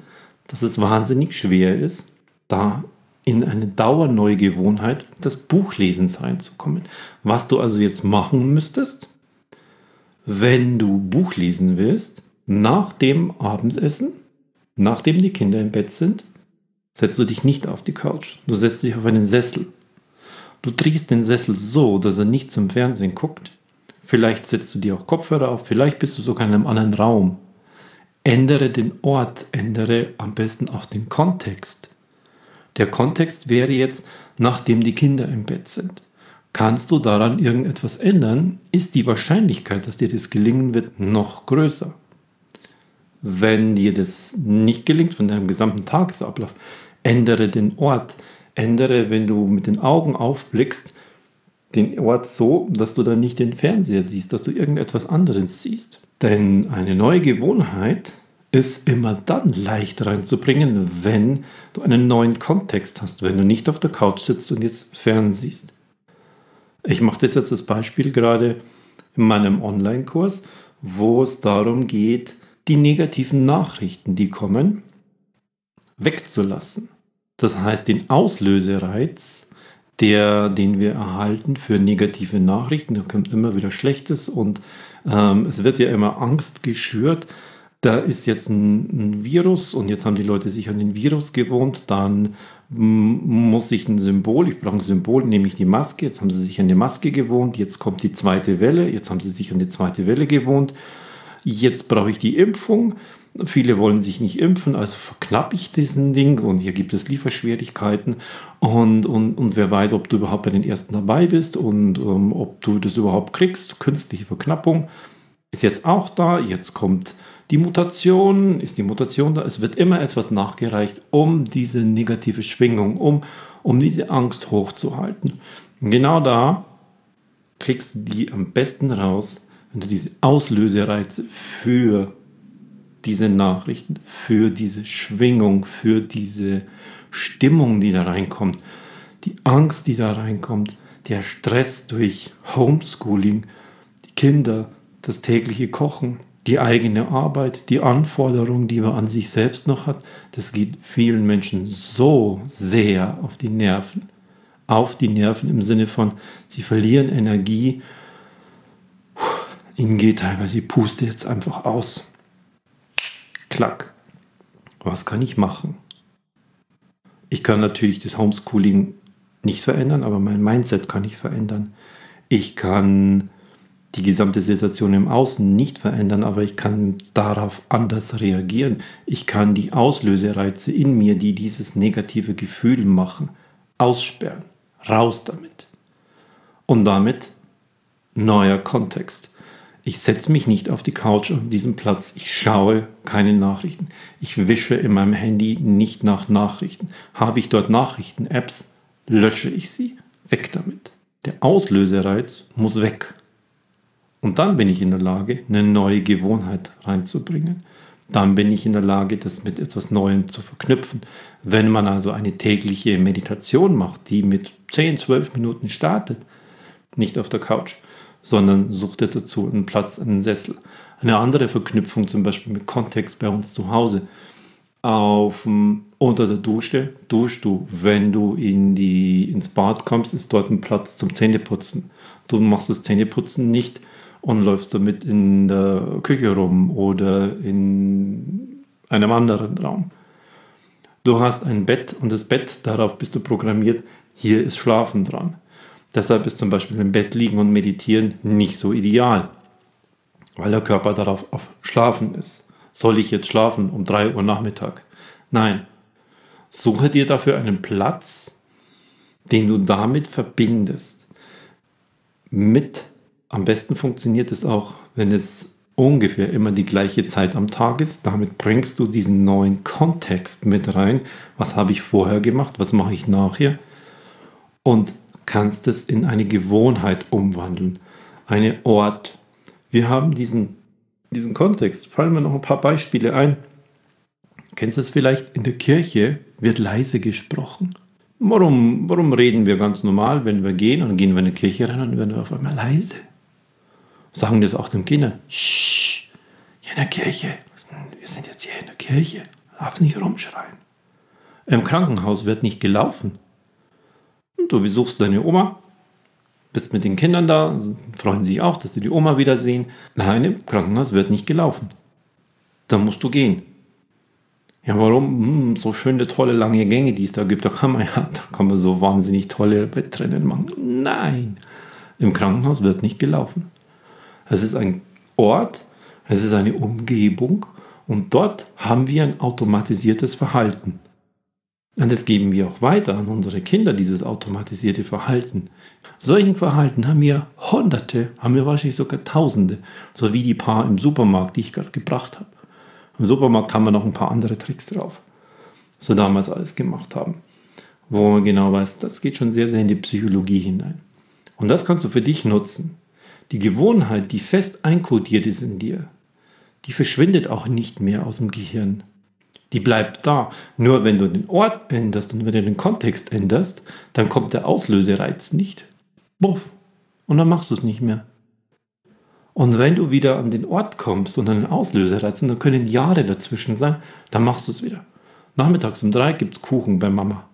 dass 0.47 0.62
es 0.62 0.81
wahnsinnig 0.81 1.37
schwer 1.37 1.78
ist, 1.78 2.07
da 2.49 2.85
in 3.25 3.45
eine 3.45 3.66
Dauerneugewohnheit 3.66 5.07
des 5.23 5.37
Buchlesens 5.37 6.23
reinzukommen. 6.23 6.83
Was 7.23 7.49
du 7.49 7.61
also 7.61 7.78
jetzt 7.78 8.04
machen 8.04 8.52
müsstest, 8.52 9.09
wenn 10.26 10.78
du 10.78 10.99
Buch 10.99 11.37
lesen 11.37 11.76
willst, 11.76 12.23
nach 12.47 12.93
dem 12.93 13.33
Abendessen, 13.40 14.12
nachdem 14.76 15.19
die 15.19 15.33
Kinder 15.33 15.61
im 15.61 15.71
Bett 15.71 15.90
sind, 15.90 16.25
setzt 16.95 17.19
du 17.19 17.25
dich 17.25 17.45
nicht 17.45 17.66
auf 17.66 17.83
die 17.83 17.93
Couch. 17.93 18.37
Du 18.47 18.54
setzt 18.54 18.83
dich 18.83 18.95
auf 18.95 19.07
einen 19.07 19.25
Sessel. 19.25 19.66
Du 20.62 20.71
drehst 20.71 21.11
den 21.11 21.25
Sessel 21.25 21.54
so, 21.54 21.99
dass 21.99 22.19
er 22.19 22.25
nicht 22.25 22.50
zum 22.50 22.71
Fernsehen 22.71 23.14
guckt. 23.14 23.52
Vielleicht 24.02 24.47
setzt 24.47 24.75
du 24.75 24.78
dir 24.78 24.95
auch 24.95 25.07
Kopfhörer 25.07 25.49
auf, 25.49 25.66
vielleicht 25.66 25.99
bist 25.99 26.16
du 26.19 26.23
sogar 26.23 26.47
in 26.47 26.54
einem 26.54 26.66
anderen 26.66 26.95
Raum. 26.95 27.38
Ändere 28.26 28.71
den 28.71 28.93
Ort, 29.02 29.45
ändere 29.52 30.14
am 30.16 30.35
besten 30.35 30.71
auch 30.71 30.87
den 30.87 31.11
Kontext. 31.11 31.90
Der 32.78 32.90
Kontext 32.90 33.50
wäre 33.50 33.71
jetzt, 33.71 34.07
nachdem 34.38 34.83
die 34.83 34.95
Kinder 34.95 35.28
im 35.28 35.45
Bett 35.45 35.69
sind. 35.69 36.00
Kannst 36.54 36.90
du 36.90 36.99
daran 36.99 37.38
irgendetwas 37.38 37.97
ändern, 37.97 38.61
ist 38.73 38.95
die 38.95 39.04
Wahrscheinlichkeit, 39.04 39.87
dass 39.87 39.99
dir 39.99 40.09
das 40.09 40.31
gelingen 40.31 40.73
wird, 40.73 40.99
noch 40.99 41.45
größer. 41.45 41.93
Wenn 43.21 43.76
dir 43.76 43.93
das 43.93 44.35
nicht 44.37 44.87
gelingt 44.87 45.12
von 45.12 45.28
deinem 45.28 45.47
gesamten 45.47 45.85
Tagesablauf, 45.85 46.54
ändere 47.02 47.50
den 47.50 47.76
Ort, 47.76 48.16
ändere, 48.54 49.11
wenn 49.11 49.26
du 49.26 49.47
mit 49.47 49.66
den 49.66 49.81
Augen 49.81 50.16
aufblickst, 50.16 50.93
den 51.75 51.99
Ort 51.99 52.26
so, 52.26 52.69
dass 52.71 52.95
du 52.95 53.02
dann 53.02 53.21
nicht 53.21 53.38
den 53.38 53.52
Fernseher 53.52 54.02
siehst, 54.02 54.33
dass 54.33 54.43
du 54.43 54.50
irgendetwas 54.50 55.07
anderes 55.07 55.62
siehst. 55.62 56.00
Denn 56.23 56.71
eine 56.71 56.95
neue 56.95 57.21
Gewohnheit 57.21 58.12
ist 58.52 58.88
immer 58.88 59.14
dann 59.14 59.52
leicht 59.52 60.07
reinzubringen, 60.07 60.88
wenn 61.02 61.45
du 61.73 61.83
einen 61.83 62.07
neuen 62.07 62.38
Kontext 62.38 63.02
hast, 63.02 63.23
wenn 63.23 63.37
du 63.37 63.45
nicht 63.45 63.69
auf 63.69 63.81
der 63.81 63.90
Couch 63.90 64.21
sitzt 64.21 64.52
und 64.52 64.62
jetzt 64.62 64.97
fernsiehst. 64.97 65.73
Ich 66.85 67.00
mache 67.00 67.21
das 67.21 67.35
jetzt 67.35 67.50
als 67.50 67.64
Beispiel 67.64 68.12
gerade 68.12 68.57
in 69.16 69.25
meinem 69.25 69.62
Online-Kurs, 69.62 70.43
wo 70.83 71.23
es 71.23 71.40
darum 71.40 71.87
geht, 71.87 72.37
die 72.69 72.76
negativen 72.76 73.45
Nachrichten, 73.45 74.14
die 74.14 74.28
kommen, 74.28 74.83
wegzulassen. 75.97 76.88
Das 77.37 77.59
heißt, 77.59 77.88
den 77.88 78.09
Auslösereiz 78.09 79.49
der, 80.00 80.48
den 80.48 80.80
wir 80.80 80.92
erhalten 80.92 81.56
für 81.56 81.78
negative 81.78 82.40
Nachrichten. 82.40 82.94
Da 82.94 83.02
kommt 83.02 83.32
immer 83.32 83.54
wieder 83.54 83.70
Schlechtes 83.70 84.28
und 84.28 84.60
ähm, 85.06 85.46
es 85.46 85.62
wird 85.62 85.78
ja 85.78 85.88
immer 85.90 86.20
Angst 86.20 86.62
geschürt. 86.62 87.26
Da 87.80 87.96
ist 87.96 88.26
jetzt 88.26 88.48
ein, 88.48 88.88
ein, 88.92 89.24
Virus 89.24 89.74
und 89.74 89.90
jetzt 89.90 90.06
haben 90.06 90.14
die 90.14 90.22
Leute 90.22 90.48
sich 90.48 90.70
an 90.70 90.78
den 90.78 90.94
Virus 90.94 91.32
gewohnt. 91.32 91.90
Dann 91.90 92.34
muss 92.70 93.70
ich 93.72 93.88
ein 93.88 93.98
Symbol, 93.98 94.48
ich 94.48 94.58
brauche 94.58 94.76
ein 94.76 94.80
Symbol, 94.80 95.24
nämlich 95.24 95.54
die 95.54 95.66
Maske. 95.66 96.06
Jetzt 96.06 96.22
haben 96.22 96.30
sie 96.30 96.42
sich 96.42 96.58
an 96.60 96.68
die 96.68 96.74
Maske 96.74 97.12
gewohnt. 97.12 97.58
Jetzt 97.58 97.78
kommt 97.78 98.02
die 98.02 98.12
zweite 98.12 98.58
Welle. 98.58 98.88
Jetzt 98.90 99.10
haben 99.10 99.20
sie 99.20 99.30
sich 99.30 99.52
an 99.52 99.58
die 99.58 99.68
zweite 99.68 100.06
Welle 100.06 100.26
gewohnt. 100.26 100.72
Jetzt 101.44 101.88
brauche 101.88 102.08
ich 102.08 102.18
die 102.18 102.38
Impfung. 102.38 102.94
Viele 103.45 103.79
wollen 103.79 104.00
sich 104.00 104.21
nicht 104.21 104.38
impfen, 104.38 104.76
also 104.76 104.95
verklappe 104.95 105.57
ich 105.57 105.73
diesen 105.73 106.12
Ding 106.12 106.38
und 106.38 106.59
hier 106.59 106.73
gibt 106.73 106.93
es 106.93 107.09
Lieferschwierigkeiten 107.09 108.17
und, 108.61 109.07
und, 109.07 109.35
und 109.35 109.57
wer 109.57 109.73
weiß, 109.73 109.93
ob 109.93 110.09
du 110.09 110.19
überhaupt 110.19 110.45
bei 110.45 110.50
den 110.50 110.62
ersten 110.62 110.95
dabei 110.95 111.26
bist 111.26 111.57
und 111.57 111.99
ähm, 111.99 112.33
ob 112.33 112.61
du 112.61 112.79
das 112.79 112.97
überhaupt 112.97 113.33
kriegst. 113.33 113.81
Künstliche 113.81 114.25
Verknappung 114.25 114.88
ist 115.50 115.64
jetzt 115.64 115.85
auch 115.85 116.11
da. 116.11 116.38
Jetzt 116.38 116.75
kommt 116.75 117.14
die 117.50 117.59
Mutation, 117.59 118.61
ist 118.61 118.79
die 118.79 118.85
Mutation 118.85 119.35
da. 119.35 119.43
Es 119.43 119.61
wird 119.61 119.75
immer 119.75 120.00
etwas 120.00 120.31
nachgereicht, 120.31 121.03
um 121.11 121.45
diese 121.45 121.81
negative 121.81 122.45
Schwingung, 122.45 122.99
um, 122.99 123.23
um 123.64 123.81
diese 123.81 124.11
Angst 124.11 124.53
hochzuhalten. 124.53 125.41
Und 125.81 125.91
genau 125.91 126.21
da 126.21 126.64
kriegst 127.59 127.95
du 127.95 127.99
die 128.00 128.33
am 128.33 128.53
besten 128.53 128.91
raus, 128.91 129.45
wenn 129.73 129.81
du 129.81 129.88
diese 129.88 130.11
Auslösereize 130.21 131.25
für 131.25 132.12
diese 133.04 133.28
Nachrichten, 133.28 133.96
für 134.04 134.50
diese 134.50 134.87
Schwingung, 134.87 135.64
für 135.64 136.00
diese 136.00 136.62
Stimmung, 137.11 137.80
die 137.80 137.92
da 137.92 138.02
reinkommt, 138.02 138.58
die 139.25 139.37
Angst, 139.44 139.87
die 139.87 139.96
da 139.96 140.12
reinkommt, 140.12 140.76
der 141.08 141.23
Stress 141.23 141.87
durch 141.87 142.32
Homeschooling, 142.56 143.46
die 144.06 144.12
Kinder, 144.12 144.70
das 145.02 145.20
tägliche 145.20 145.68
Kochen, 145.68 146.20
die 146.46 146.58
eigene 146.58 147.08
Arbeit, 147.08 147.70
die 147.70 147.80
Anforderungen, 147.80 148.68
die 148.68 148.80
man 148.80 148.92
an 148.92 149.08
sich 149.08 149.30
selbst 149.30 149.66
noch 149.66 149.87
hat, 149.87 150.04
das 150.32 150.52
geht 150.52 150.76
vielen 150.80 151.26
Menschen 151.26 151.66
so 151.66 152.40
sehr 152.46 153.18
auf 153.23 153.37
die 153.37 153.49
Nerven. 153.49 154.08
Auf 154.66 154.96
die 154.96 155.08
Nerven 155.08 155.50
im 155.50 155.61
Sinne 155.61 155.87
von, 155.87 156.12
sie 156.49 156.62
verlieren 156.62 157.11
Energie, 157.11 157.82
ihnen 159.76 159.99
geht 159.99 160.20
teilweise 160.20 160.54
die 160.54 160.61
Puste 160.62 161.04
jetzt 161.04 161.26
einfach 161.26 161.64
aus. 161.66 162.04
Klack. 163.54 163.92
Was 164.80 165.04
kann 165.04 165.23
ich 165.23 165.37
machen? 165.37 165.76
Ich 167.30 167.42
kann 167.42 167.61
natürlich 167.61 167.99
das 168.00 168.18
Homeschooling 168.18 168.94
nicht 169.42 169.62
verändern, 169.62 170.04
aber 170.04 170.18
mein 170.18 170.42
Mindset 170.42 170.88
kann 170.88 171.04
ich 171.04 171.16
verändern. 171.16 171.73
Ich 172.28 172.56
kann 172.56 173.30
die 173.94 174.02
gesamte 174.02 174.40
Situation 174.40 174.92
im 174.92 175.08
Außen 175.08 175.54
nicht 175.54 175.78
verändern, 175.78 176.25
aber 176.25 176.42
ich 176.42 176.56
kann 176.56 176.99
darauf 177.14 177.62
anders 177.68 178.20
reagieren. 178.20 178.82
Ich 179.06 179.26
kann 179.26 179.54
die 179.54 179.73
Auslösereize 179.73 180.73
in 180.73 180.99
mir, 180.99 181.16
die 181.16 181.34
dieses 181.34 181.76
negative 181.76 182.34
Gefühl 182.34 182.84
machen, 182.84 183.30
aussperren. 183.78 184.44
Raus 184.88 185.25
damit. 185.25 185.68
Und 186.66 186.84
damit 186.84 187.30
neuer 188.14 188.58
Kontext. 188.58 189.30
Ich 189.87 189.99
setze 189.99 190.33
mich 190.33 190.47
nicht 190.47 190.71
auf 190.71 190.83
die 190.83 190.93
Couch 190.93 191.31
auf 191.31 191.41
diesem 191.45 191.76
Platz. 191.76 192.14
Ich 192.17 192.35
schaue 192.35 192.88
keine 193.05 193.35
Nachrichten. 193.35 193.88
Ich 194.19 194.49
wische 194.49 194.75
in 194.75 194.93
meinem 194.93 195.12
Handy 195.12 195.59
nicht 195.61 196.03
nach 196.05 196.31
Nachrichten. 196.31 196.88
Habe 197.12 197.38
ich 197.38 197.50
dort 197.50 197.69
Nachrichten-Apps, 197.69 198.71
lösche 199.07 199.50
ich 199.50 199.69
sie. 199.69 199.99
Weg 200.26 200.53
damit. 200.53 200.91
Der 201.26 201.35
Auslösereiz 201.41 202.47
muss 202.57 202.81
weg. 202.81 203.12
Und 204.23 204.38
dann 204.38 204.57
bin 204.57 204.71
ich 204.71 204.81
in 204.81 204.91
der 204.91 205.00
Lage, 205.00 205.41
eine 205.50 205.62
neue 205.62 206.00
Gewohnheit 206.00 206.73
reinzubringen. 206.85 207.62
Dann 208.09 208.35
bin 208.35 208.50
ich 208.50 208.64
in 208.64 208.73
der 208.73 208.83
Lage, 208.83 209.19
das 209.19 209.45
mit 209.45 209.61
etwas 209.61 209.91
Neuem 209.91 210.29
zu 210.29 210.41
verknüpfen. 210.41 211.03
Wenn 211.43 211.69
man 211.69 211.87
also 211.87 212.11
eine 212.11 212.38
tägliche 212.38 212.97
Meditation 212.97 213.76
macht, 213.76 214.09
die 214.09 214.23
mit 214.23 214.53
10, 214.73 214.97
12 214.97 215.35
Minuten 215.35 215.69
startet, 215.69 216.19
nicht 216.97 217.19
auf 217.19 217.29
der 217.29 217.41
Couch, 217.41 217.76
sondern 218.25 218.73
such 218.73 218.97
dir 218.97 219.09
dazu 219.09 219.49
einen 219.49 219.66
Platz, 219.66 220.00
einen 220.00 220.23
Sessel. 220.23 220.57
Eine 221.00 221.19
andere 221.19 221.49
Verknüpfung 221.49 222.09
zum 222.09 222.23
Beispiel 222.23 222.52
mit 222.52 222.66
Kontext 222.66 223.19
bei 223.19 223.28
uns 223.28 223.52
zu 223.52 223.69
Hause. 223.71 224.09
Auf, 224.81 225.47
unter 225.99 226.26
der 226.26 226.38
Dusche 226.38 226.95
duschst 227.09 227.45
du, 227.45 227.66
wenn 227.71 228.12
du 228.12 228.35
in 228.35 228.75
die, 228.75 229.31
ins 229.31 229.49
Bad 229.49 229.85
kommst, 229.85 230.14
ist 230.14 230.33
dort 230.33 230.50
ein 230.50 230.61
Platz 230.61 230.97
zum 230.97 231.14
Zähneputzen. 231.14 231.90
Du 232.26 232.40
machst 232.40 232.71
das 232.71 232.83
Zähneputzen 232.83 233.50
nicht 233.50 233.81
und 234.23 234.43
läufst 234.43 234.73
damit 234.73 235.04
in 235.04 235.49
der 235.49 236.00
Küche 236.02 236.35
rum 236.35 236.71
oder 236.71 237.38
in 237.38 238.64
einem 238.88 239.12
anderen 239.12 239.59
Raum. 239.59 239.90
Du 241.02 241.21
hast 241.21 241.45
ein 241.45 241.66
Bett 241.66 241.95
und 242.00 242.11
das 242.11 242.25
Bett, 242.25 242.61
darauf 242.66 242.97
bist 242.97 243.14
du 243.14 243.21
programmiert, 243.21 243.85
hier 244.14 244.42
ist 244.42 244.57
Schlafen 244.57 245.05
dran. 245.05 245.37
Deshalb 245.94 246.26
ist 246.26 246.38
zum 246.38 246.50
Beispiel 246.50 246.80
im 246.80 246.92
Bett 246.92 247.14
liegen 247.14 247.38
und 247.38 247.50
meditieren 247.50 248.14
nicht 248.22 248.59
so 248.59 248.72
ideal, 248.72 249.30
weil 250.37 250.50
der 250.50 250.61
Körper 250.61 250.92
darauf 250.92 251.33
auf 251.33 251.48
Schlafen 251.62 252.14
ist. 252.14 252.44
Soll 252.72 252.98
ich 252.98 253.12
jetzt 253.12 253.28
schlafen 253.28 253.70
um 253.70 253.85
3 253.85 254.14
Uhr 254.14 254.22
Nachmittag? 254.22 254.83
Nein. 255.30 255.66
Suche 256.50 256.90
dir 256.90 257.07
dafür 257.07 257.37
einen 257.37 257.62
Platz, 257.62 258.37
den 259.24 259.46
du 259.46 259.59
damit 259.59 260.07
verbindest. 260.07 261.07
Mit, 262.30 262.85
am 263.28 263.44
besten 263.44 263.76
funktioniert 263.76 264.33
es 264.33 264.44
auch, 264.44 264.74
wenn 264.94 265.12
es 265.12 265.46
ungefähr 265.76 266.30
immer 266.30 266.52
die 266.52 266.66
gleiche 266.66 267.07
Zeit 267.07 267.37
am 267.37 267.48
Tag 267.48 267.80
ist. 267.80 268.07
Damit 268.07 268.38
bringst 268.38 268.78
du 268.78 268.87
diesen 268.87 269.24
neuen 269.24 269.64
Kontext 269.64 270.46
mit 270.46 270.74
rein. 270.74 271.00
Was 271.37 271.57
habe 271.57 271.72
ich 271.72 271.83
vorher 271.83 272.20
gemacht? 272.20 272.59
Was 272.59 272.72
mache 272.72 272.94
ich 272.94 273.09
nachher? 273.09 273.59
Und 274.62 274.94
kannst 275.26 275.68
es 275.68 275.84
in 275.84 276.04
eine 276.04 276.24
Gewohnheit 276.24 277.06
umwandeln, 277.10 277.78
eine 278.26 278.58
Ort. 278.64 279.18
Wir 279.70 279.88
haben 279.88 280.14
diesen, 280.14 280.56
diesen 281.10 281.34
Kontext. 281.34 281.87
Fallen 281.87 282.12
mir 282.12 282.20
noch 282.20 282.34
ein 282.34 282.40
paar 282.40 282.60
Beispiele 282.60 283.14
ein. 283.14 283.37
Kennst 284.54 284.78
du 284.78 284.82
es 284.82 284.90
vielleicht? 284.90 285.37
In 285.37 285.42
der 285.42 285.58
Kirche 285.58 286.20
wird 286.38 286.58
leise 286.58 287.00
gesprochen. 287.00 287.74
Warum, 288.18 288.88
warum 288.88 289.12
reden 289.12 289.46
wir 289.46 289.56
ganz 289.56 289.82
normal, 289.82 290.24
wenn 290.24 290.44
wir 290.44 290.52
gehen 290.52 290.82
und 290.82 290.96
gehen 290.96 291.12
wir 291.12 291.18
in 291.18 291.26
die 291.26 291.32
Kirche 291.32 291.68
rein 291.68 291.80
und 291.80 291.98
werden 291.98 292.14
wir 292.14 292.22
auf 292.22 292.32
einmal 292.32 292.54
leise? 292.54 292.96
Sagen 294.12 294.40
das 294.40 294.54
auch 294.54 294.68
den 294.68 294.84
Kindern. 294.84 295.18
Shh, 295.28 296.08
hier 296.60 296.70
in 296.72 296.76
der 296.76 296.87
Kirche. 296.87 297.34
Wir 297.98 298.08
sind 298.08 298.26
jetzt 298.26 298.44
hier 298.44 298.58
in 298.60 298.66
der 298.66 298.76
Kirche. 298.76 299.24
Darfst 299.58 299.82
nicht 299.82 300.00
rumschreien. 300.00 300.56
Im 301.46 301.64
Krankenhaus 301.64 302.24
wird 302.24 302.42
nicht 302.42 302.60
gelaufen. 302.60 303.12
Du 304.49 304.61
besuchst 304.61 305.01
deine 305.01 305.25
Oma, 305.25 305.59
bist 306.53 306.73
mit 306.73 306.85
den 306.85 306.97
Kindern 306.97 307.27
da, 307.27 307.59
freuen 307.99 308.25
sich 308.25 308.40
auch, 308.40 308.57
dass 308.57 308.75
sie 308.75 308.81
die 308.81 308.90
Oma 308.90 309.16
wiedersehen. 309.16 309.66
Nein, 309.94 310.25
im 310.25 310.47
Krankenhaus 310.47 310.92
wird 310.92 311.11
nicht 311.11 311.27
gelaufen. 311.27 311.70
Da 312.68 312.79
musst 312.79 313.03
du 313.03 313.11
gehen. 313.11 313.42
Ja, 314.66 314.79
warum? 314.79 315.05
Hm, 315.05 315.57
so 315.57 315.73
schöne, 315.73 316.07
tolle, 316.07 316.33
lange 316.33 316.64
Gänge, 316.64 316.94
die 316.94 317.05
es 317.05 317.12
da 317.12 317.25
gibt, 317.25 317.44
da 317.44 317.51
kann 317.51 317.73
man 317.73 317.83
ja, 317.83 318.09
da 318.12 318.23
kann 318.33 318.47
man 318.47 318.57
so 318.57 318.81
wahnsinnig 318.81 319.29
tolle 319.29 319.75
Wettrennen 319.77 320.25
machen. 320.25 320.47
Nein, 320.57 321.37
im 321.99 322.12
Krankenhaus 322.12 322.62
wird 322.62 322.83
nicht 322.83 322.99
gelaufen. 322.99 323.51
Es 324.29 324.42
ist 324.42 324.55
ein 324.55 324.81
Ort, 325.16 325.64
es 326.09 326.25
ist 326.25 326.33
eine 326.33 326.55
Umgebung 326.55 327.47
und 327.87 328.14
dort 328.14 328.47
haben 328.57 328.87
wir 328.87 329.03
ein 329.03 329.20
automatisiertes 329.20 330.14
Verhalten. 330.14 330.81
Und 331.76 331.90
das 331.90 332.04
geben 332.04 332.30
wir 332.30 332.46
auch 332.46 332.62
weiter 332.62 332.96
an 332.96 333.06
unsere 333.06 333.40
Kinder, 333.40 333.72
dieses 333.72 334.02
automatisierte 334.02 334.84
Verhalten. 334.84 335.50
Solchen 335.98 336.37
Verhalten 336.37 336.87
haben 336.87 337.00
wir 337.00 337.26
Hunderte, 337.37 338.10
haben 338.18 338.37
wir 338.37 338.46
wahrscheinlich 338.46 338.76
sogar 338.76 339.02
Tausende, 339.02 339.58
so 339.92 340.12
wie 340.12 340.22
die 340.22 340.34
paar 340.34 340.66
im 340.66 340.78
Supermarkt, 340.78 341.37
die 341.37 341.40
ich 341.40 341.52
gerade 341.52 341.70
gebracht 341.70 342.20
habe. 342.20 342.30
Im 342.98 343.06
Supermarkt 343.06 343.52
haben 343.54 343.64
wir 343.64 343.72
noch 343.72 343.84
ein 343.84 343.92
paar 343.92 344.12
andere 344.12 344.38
Tricks 344.38 344.66
drauf, 344.66 345.00
so 345.80 345.94
damals 345.94 346.30
alles 346.30 346.54
gemacht 346.54 346.94
haben, 346.94 347.16
wo 347.88 348.10
man 348.10 348.24
genau 348.24 348.52
weiß, 348.52 348.78
das 348.78 349.00
geht 349.00 349.16
schon 349.16 349.32
sehr, 349.32 349.48
sehr 349.48 349.60
in 349.60 349.68
die 349.68 349.74
Psychologie 349.74 350.38
hinein. 350.38 350.80
Und 351.37 351.48
das 351.48 351.64
kannst 351.64 351.84
du 351.84 351.88
für 351.88 352.02
dich 352.02 352.24
nutzen. 352.24 352.76
Die 353.32 353.40
Gewohnheit, 353.40 354.12
die 354.12 354.20
fest 354.20 354.64
einkodiert 354.64 355.26
ist 355.26 355.42
in 355.42 355.58
dir, 355.58 355.88
die 356.66 356.72
verschwindet 356.72 357.26
auch 357.26 357.48
nicht 357.48 357.80
mehr 357.80 358.06
aus 358.06 358.18
dem 358.18 358.30
Gehirn 358.30 358.84
die 359.55 359.61
bleibt 359.61 360.07
da. 360.07 360.31
Nur 360.57 360.85
wenn 360.85 360.99
du 360.99 361.09
den 361.09 361.29
Ort 361.29 361.73
änderst 361.73 362.12
und 362.12 362.27
wenn 362.27 362.33
du 362.33 362.43
den 362.43 362.57
Kontext 362.57 363.12
änderst, 363.12 363.62
dann 363.93 364.09
kommt 364.09 364.33
der 364.33 364.47
Auslösereiz 364.47 365.33
nicht. 365.33 365.64
Buff. 366.19 366.51
Und 367.07 367.19
dann 367.19 367.29
machst 367.29 367.51
du 367.51 367.55
es 367.55 367.62
nicht 367.62 367.81
mehr. 367.81 368.05
Und 369.33 369.59
wenn 369.59 369.77
du 369.77 369.90
wieder 369.90 370.19
an 370.19 370.31
den 370.31 370.45
Ort 370.45 370.79
kommst 370.79 371.19
und 371.19 371.29
an 371.29 371.43
den 371.43 371.51
Auslösereiz, 371.51 372.23
und 372.23 372.29
dann 372.29 372.38
können 372.38 372.67
Jahre 372.67 373.05
dazwischen 373.05 373.57
sein, 373.57 373.77
dann 374.11 374.25
machst 374.25 374.47
du 374.49 374.53
es 374.53 374.62
wieder. 374.62 374.85
Nachmittags 375.37 375.83
um 375.83 375.90
drei 375.90 376.12
gibt 376.12 376.37
es 376.37 376.43
Kuchen 376.43 376.79
bei 376.79 376.90
Mama. 376.90 377.29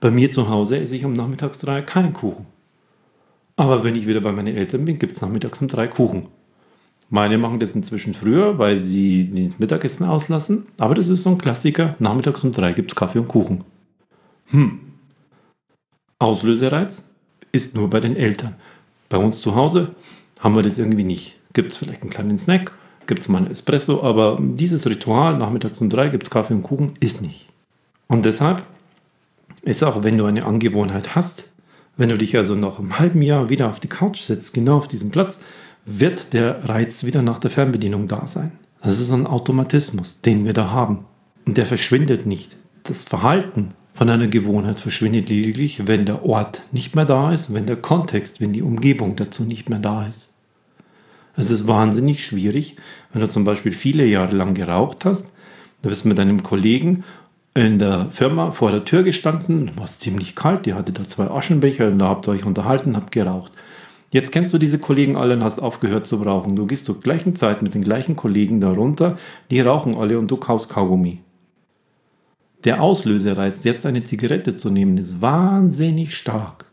Bei 0.00 0.10
mir 0.10 0.32
zu 0.32 0.48
Hause 0.48 0.78
esse 0.78 0.96
ich 0.96 1.04
um 1.04 1.12
nachmittags 1.12 1.58
drei 1.58 1.82
keinen 1.82 2.12
Kuchen. 2.12 2.46
Aber 3.56 3.84
wenn 3.84 3.96
ich 3.96 4.06
wieder 4.06 4.20
bei 4.20 4.32
meinen 4.32 4.56
Eltern 4.56 4.84
bin, 4.84 4.98
gibt 4.98 5.16
es 5.16 5.20
nachmittags 5.20 5.60
um 5.60 5.68
drei 5.68 5.88
Kuchen. 5.88 6.28
Meine 7.12 7.38
machen 7.38 7.58
das 7.58 7.74
inzwischen 7.74 8.14
früher, 8.14 8.58
weil 8.58 8.78
sie 8.78 9.30
das 9.34 9.58
Mittagessen 9.58 10.06
auslassen. 10.06 10.66
Aber 10.78 10.94
das 10.94 11.08
ist 11.08 11.24
so 11.24 11.30
ein 11.30 11.38
Klassiker. 11.38 11.96
Nachmittags 11.98 12.44
um 12.44 12.52
drei 12.52 12.72
gibt 12.72 12.92
es 12.92 12.96
Kaffee 12.96 13.18
und 13.18 13.26
Kuchen. 13.26 13.64
Hm. 14.50 14.78
Auslösereiz 16.20 17.04
ist 17.50 17.74
nur 17.74 17.90
bei 17.90 17.98
den 17.98 18.14
Eltern. 18.14 18.54
Bei 19.08 19.16
uns 19.16 19.40
zu 19.40 19.56
Hause 19.56 19.94
haben 20.38 20.54
wir 20.54 20.62
das 20.62 20.78
irgendwie 20.78 21.04
nicht. 21.04 21.36
Gibt 21.52 21.72
es 21.72 21.78
vielleicht 21.78 22.02
einen 22.02 22.10
kleinen 22.10 22.38
Snack, 22.38 22.72
gibt 23.08 23.22
es 23.22 23.28
mal 23.28 23.38
einen 23.38 23.50
Espresso, 23.50 24.02
aber 24.04 24.38
dieses 24.40 24.88
Ritual, 24.88 25.36
nachmittags 25.36 25.80
um 25.80 25.90
drei 25.90 26.08
gibt 26.08 26.24
es 26.24 26.30
Kaffee 26.30 26.54
und 26.54 26.62
Kuchen, 26.62 26.92
ist 27.00 27.22
nicht. 27.22 27.48
Und 28.06 28.24
deshalb 28.24 28.64
ist 29.62 29.82
auch, 29.82 30.04
wenn 30.04 30.16
du 30.16 30.26
eine 30.26 30.44
Angewohnheit 30.44 31.16
hast, 31.16 31.50
wenn 31.96 32.08
du 32.08 32.16
dich 32.16 32.36
also 32.36 32.54
nach 32.54 32.78
einem 32.78 32.98
halben 33.00 33.20
Jahr 33.20 33.48
wieder 33.48 33.68
auf 33.68 33.80
die 33.80 33.88
Couch 33.88 34.20
setzt, 34.20 34.54
genau 34.54 34.78
auf 34.78 34.88
diesem 34.88 35.10
Platz, 35.10 35.40
wird 35.98 36.32
der 36.32 36.68
Reiz 36.68 37.04
wieder 37.04 37.22
nach 37.22 37.38
der 37.38 37.50
Fernbedienung 37.50 38.06
da 38.06 38.26
sein. 38.26 38.52
Das 38.82 39.00
ist 39.00 39.10
ein 39.10 39.26
Automatismus, 39.26 40.20
den 40.20 40.44
wir 40.44 40.52
da 40.52 40.70
haben. 40.70 41.04
Und 41.46 41.56
der 41.56 41.66
verschwindet 41.66 42.26
nicht. 42.26 42.56
Das 42.84 43.04
Verhalten 43.04 43.70
von 43.92 44.08
einer 44.08 44.28
Gewohnheit 44.28 44.80
verschwindet 44.80 45.28
lediglich, 45.28 45.86
wenn 45.86 46.06
der 46.06 46.24
Ort 46.24 46.62
nicht 46.72 46.94
mehr 46.94 47.04
da 47.04 47.32
ist, 47.32 47.52
wenn 47.52 47.66
der 47.66 47.76
Kontext, 47.76 48.40
wenn 48.40 48.52
die 48.52 48.62
Umgebung 48.62 49.16
dazu 49.16 49.44
nicht 49.44 49.68
mehr 49.68 49.78
da 49.78 50.06
ist. 50.06 50.34
Es 51.36 51.50
ist 51.50 51.66
wahnsinnig 51.66 52.24
schwierig, 52.24 52.76
wenn 53.12 53.20
du 53.20 53.28
zum 53.28 53.44
Beispiel 53.44 53.72
viele 53.72 54.04
Jahre 54.04 54.36
lang 54.36 54.54
geraucht 54.54 55.04
hast, 55.04 55.26
du 55.82 55.88
bist 55.88 56.04
mit 56.04 56.18
deinem 56.18 56.42
Kollegen 56.42 57.04
in 57.54 57.78
der 57.78 58.06
Firma 58.10 58.52
vor 58.52 58.70
der 58.70 58.84
Tür 58.84 59.02
gestanden, 59.02 59.70
war 59.76 59.84
es 59.84 59.98
ziemlich 59.98 60.36
kalt, 60.36 60.66
ihr 60.66 60.76
hattet 60.76 60.98
da 60.98 61.04
zwei 61.06 61.30
Aschenbecher 61.30 61.88
und 61.88 61.98
da 61.98 62.08
habt 62.08 62.28
ihr 62.28 62.32
euch 62.32 62.44
unterhalten, 62.44 62.96
habt 62.96 63.12
geraucht. 63.12 63.52
Jetzt 64.10 64.32
kennst 64.32 64.52
du 64.52 64.58
diese 64.58 64.78
Kollegen 64.78 65.16
alle 65.16 65.34
und 65.34 65.44
hast 65.44 65.62
aufgehört 65.62 66.06
zu 66.06 66.16
rauchen. 66.16 66.56
Du 66.56 66.66
gehst 66.66 66.84
zur 66.84 67.00
gleichen 67.00 67.36
Zeit 67.36 67.62
mit 67.62 67.74
den 67.74 67.82
gleichen 67.82 68.16
Kollegen 68.16 68.60
da 68.60 68.70
runter, 68.70 69.16
die 69.50 69.60
rauchen 69.60 69.96
alle 69.96 70.18
und 70.18 70.30
du 70.30 70.36
kaufst 70.36 70.68
Kaugummi. 70.68 71.20
Der 72.64 72.82
Auslösereiz, 72.82 73.64
jetzt 73.64 73.86
eine 73.86 74.04
Zigarette 74.04 74.56
zu 74.56 74.70
nehmen, 74.70 74.98
ist 74.98 75.22
wahnsinnig 75.22 76.16
stark. 76.16 76.66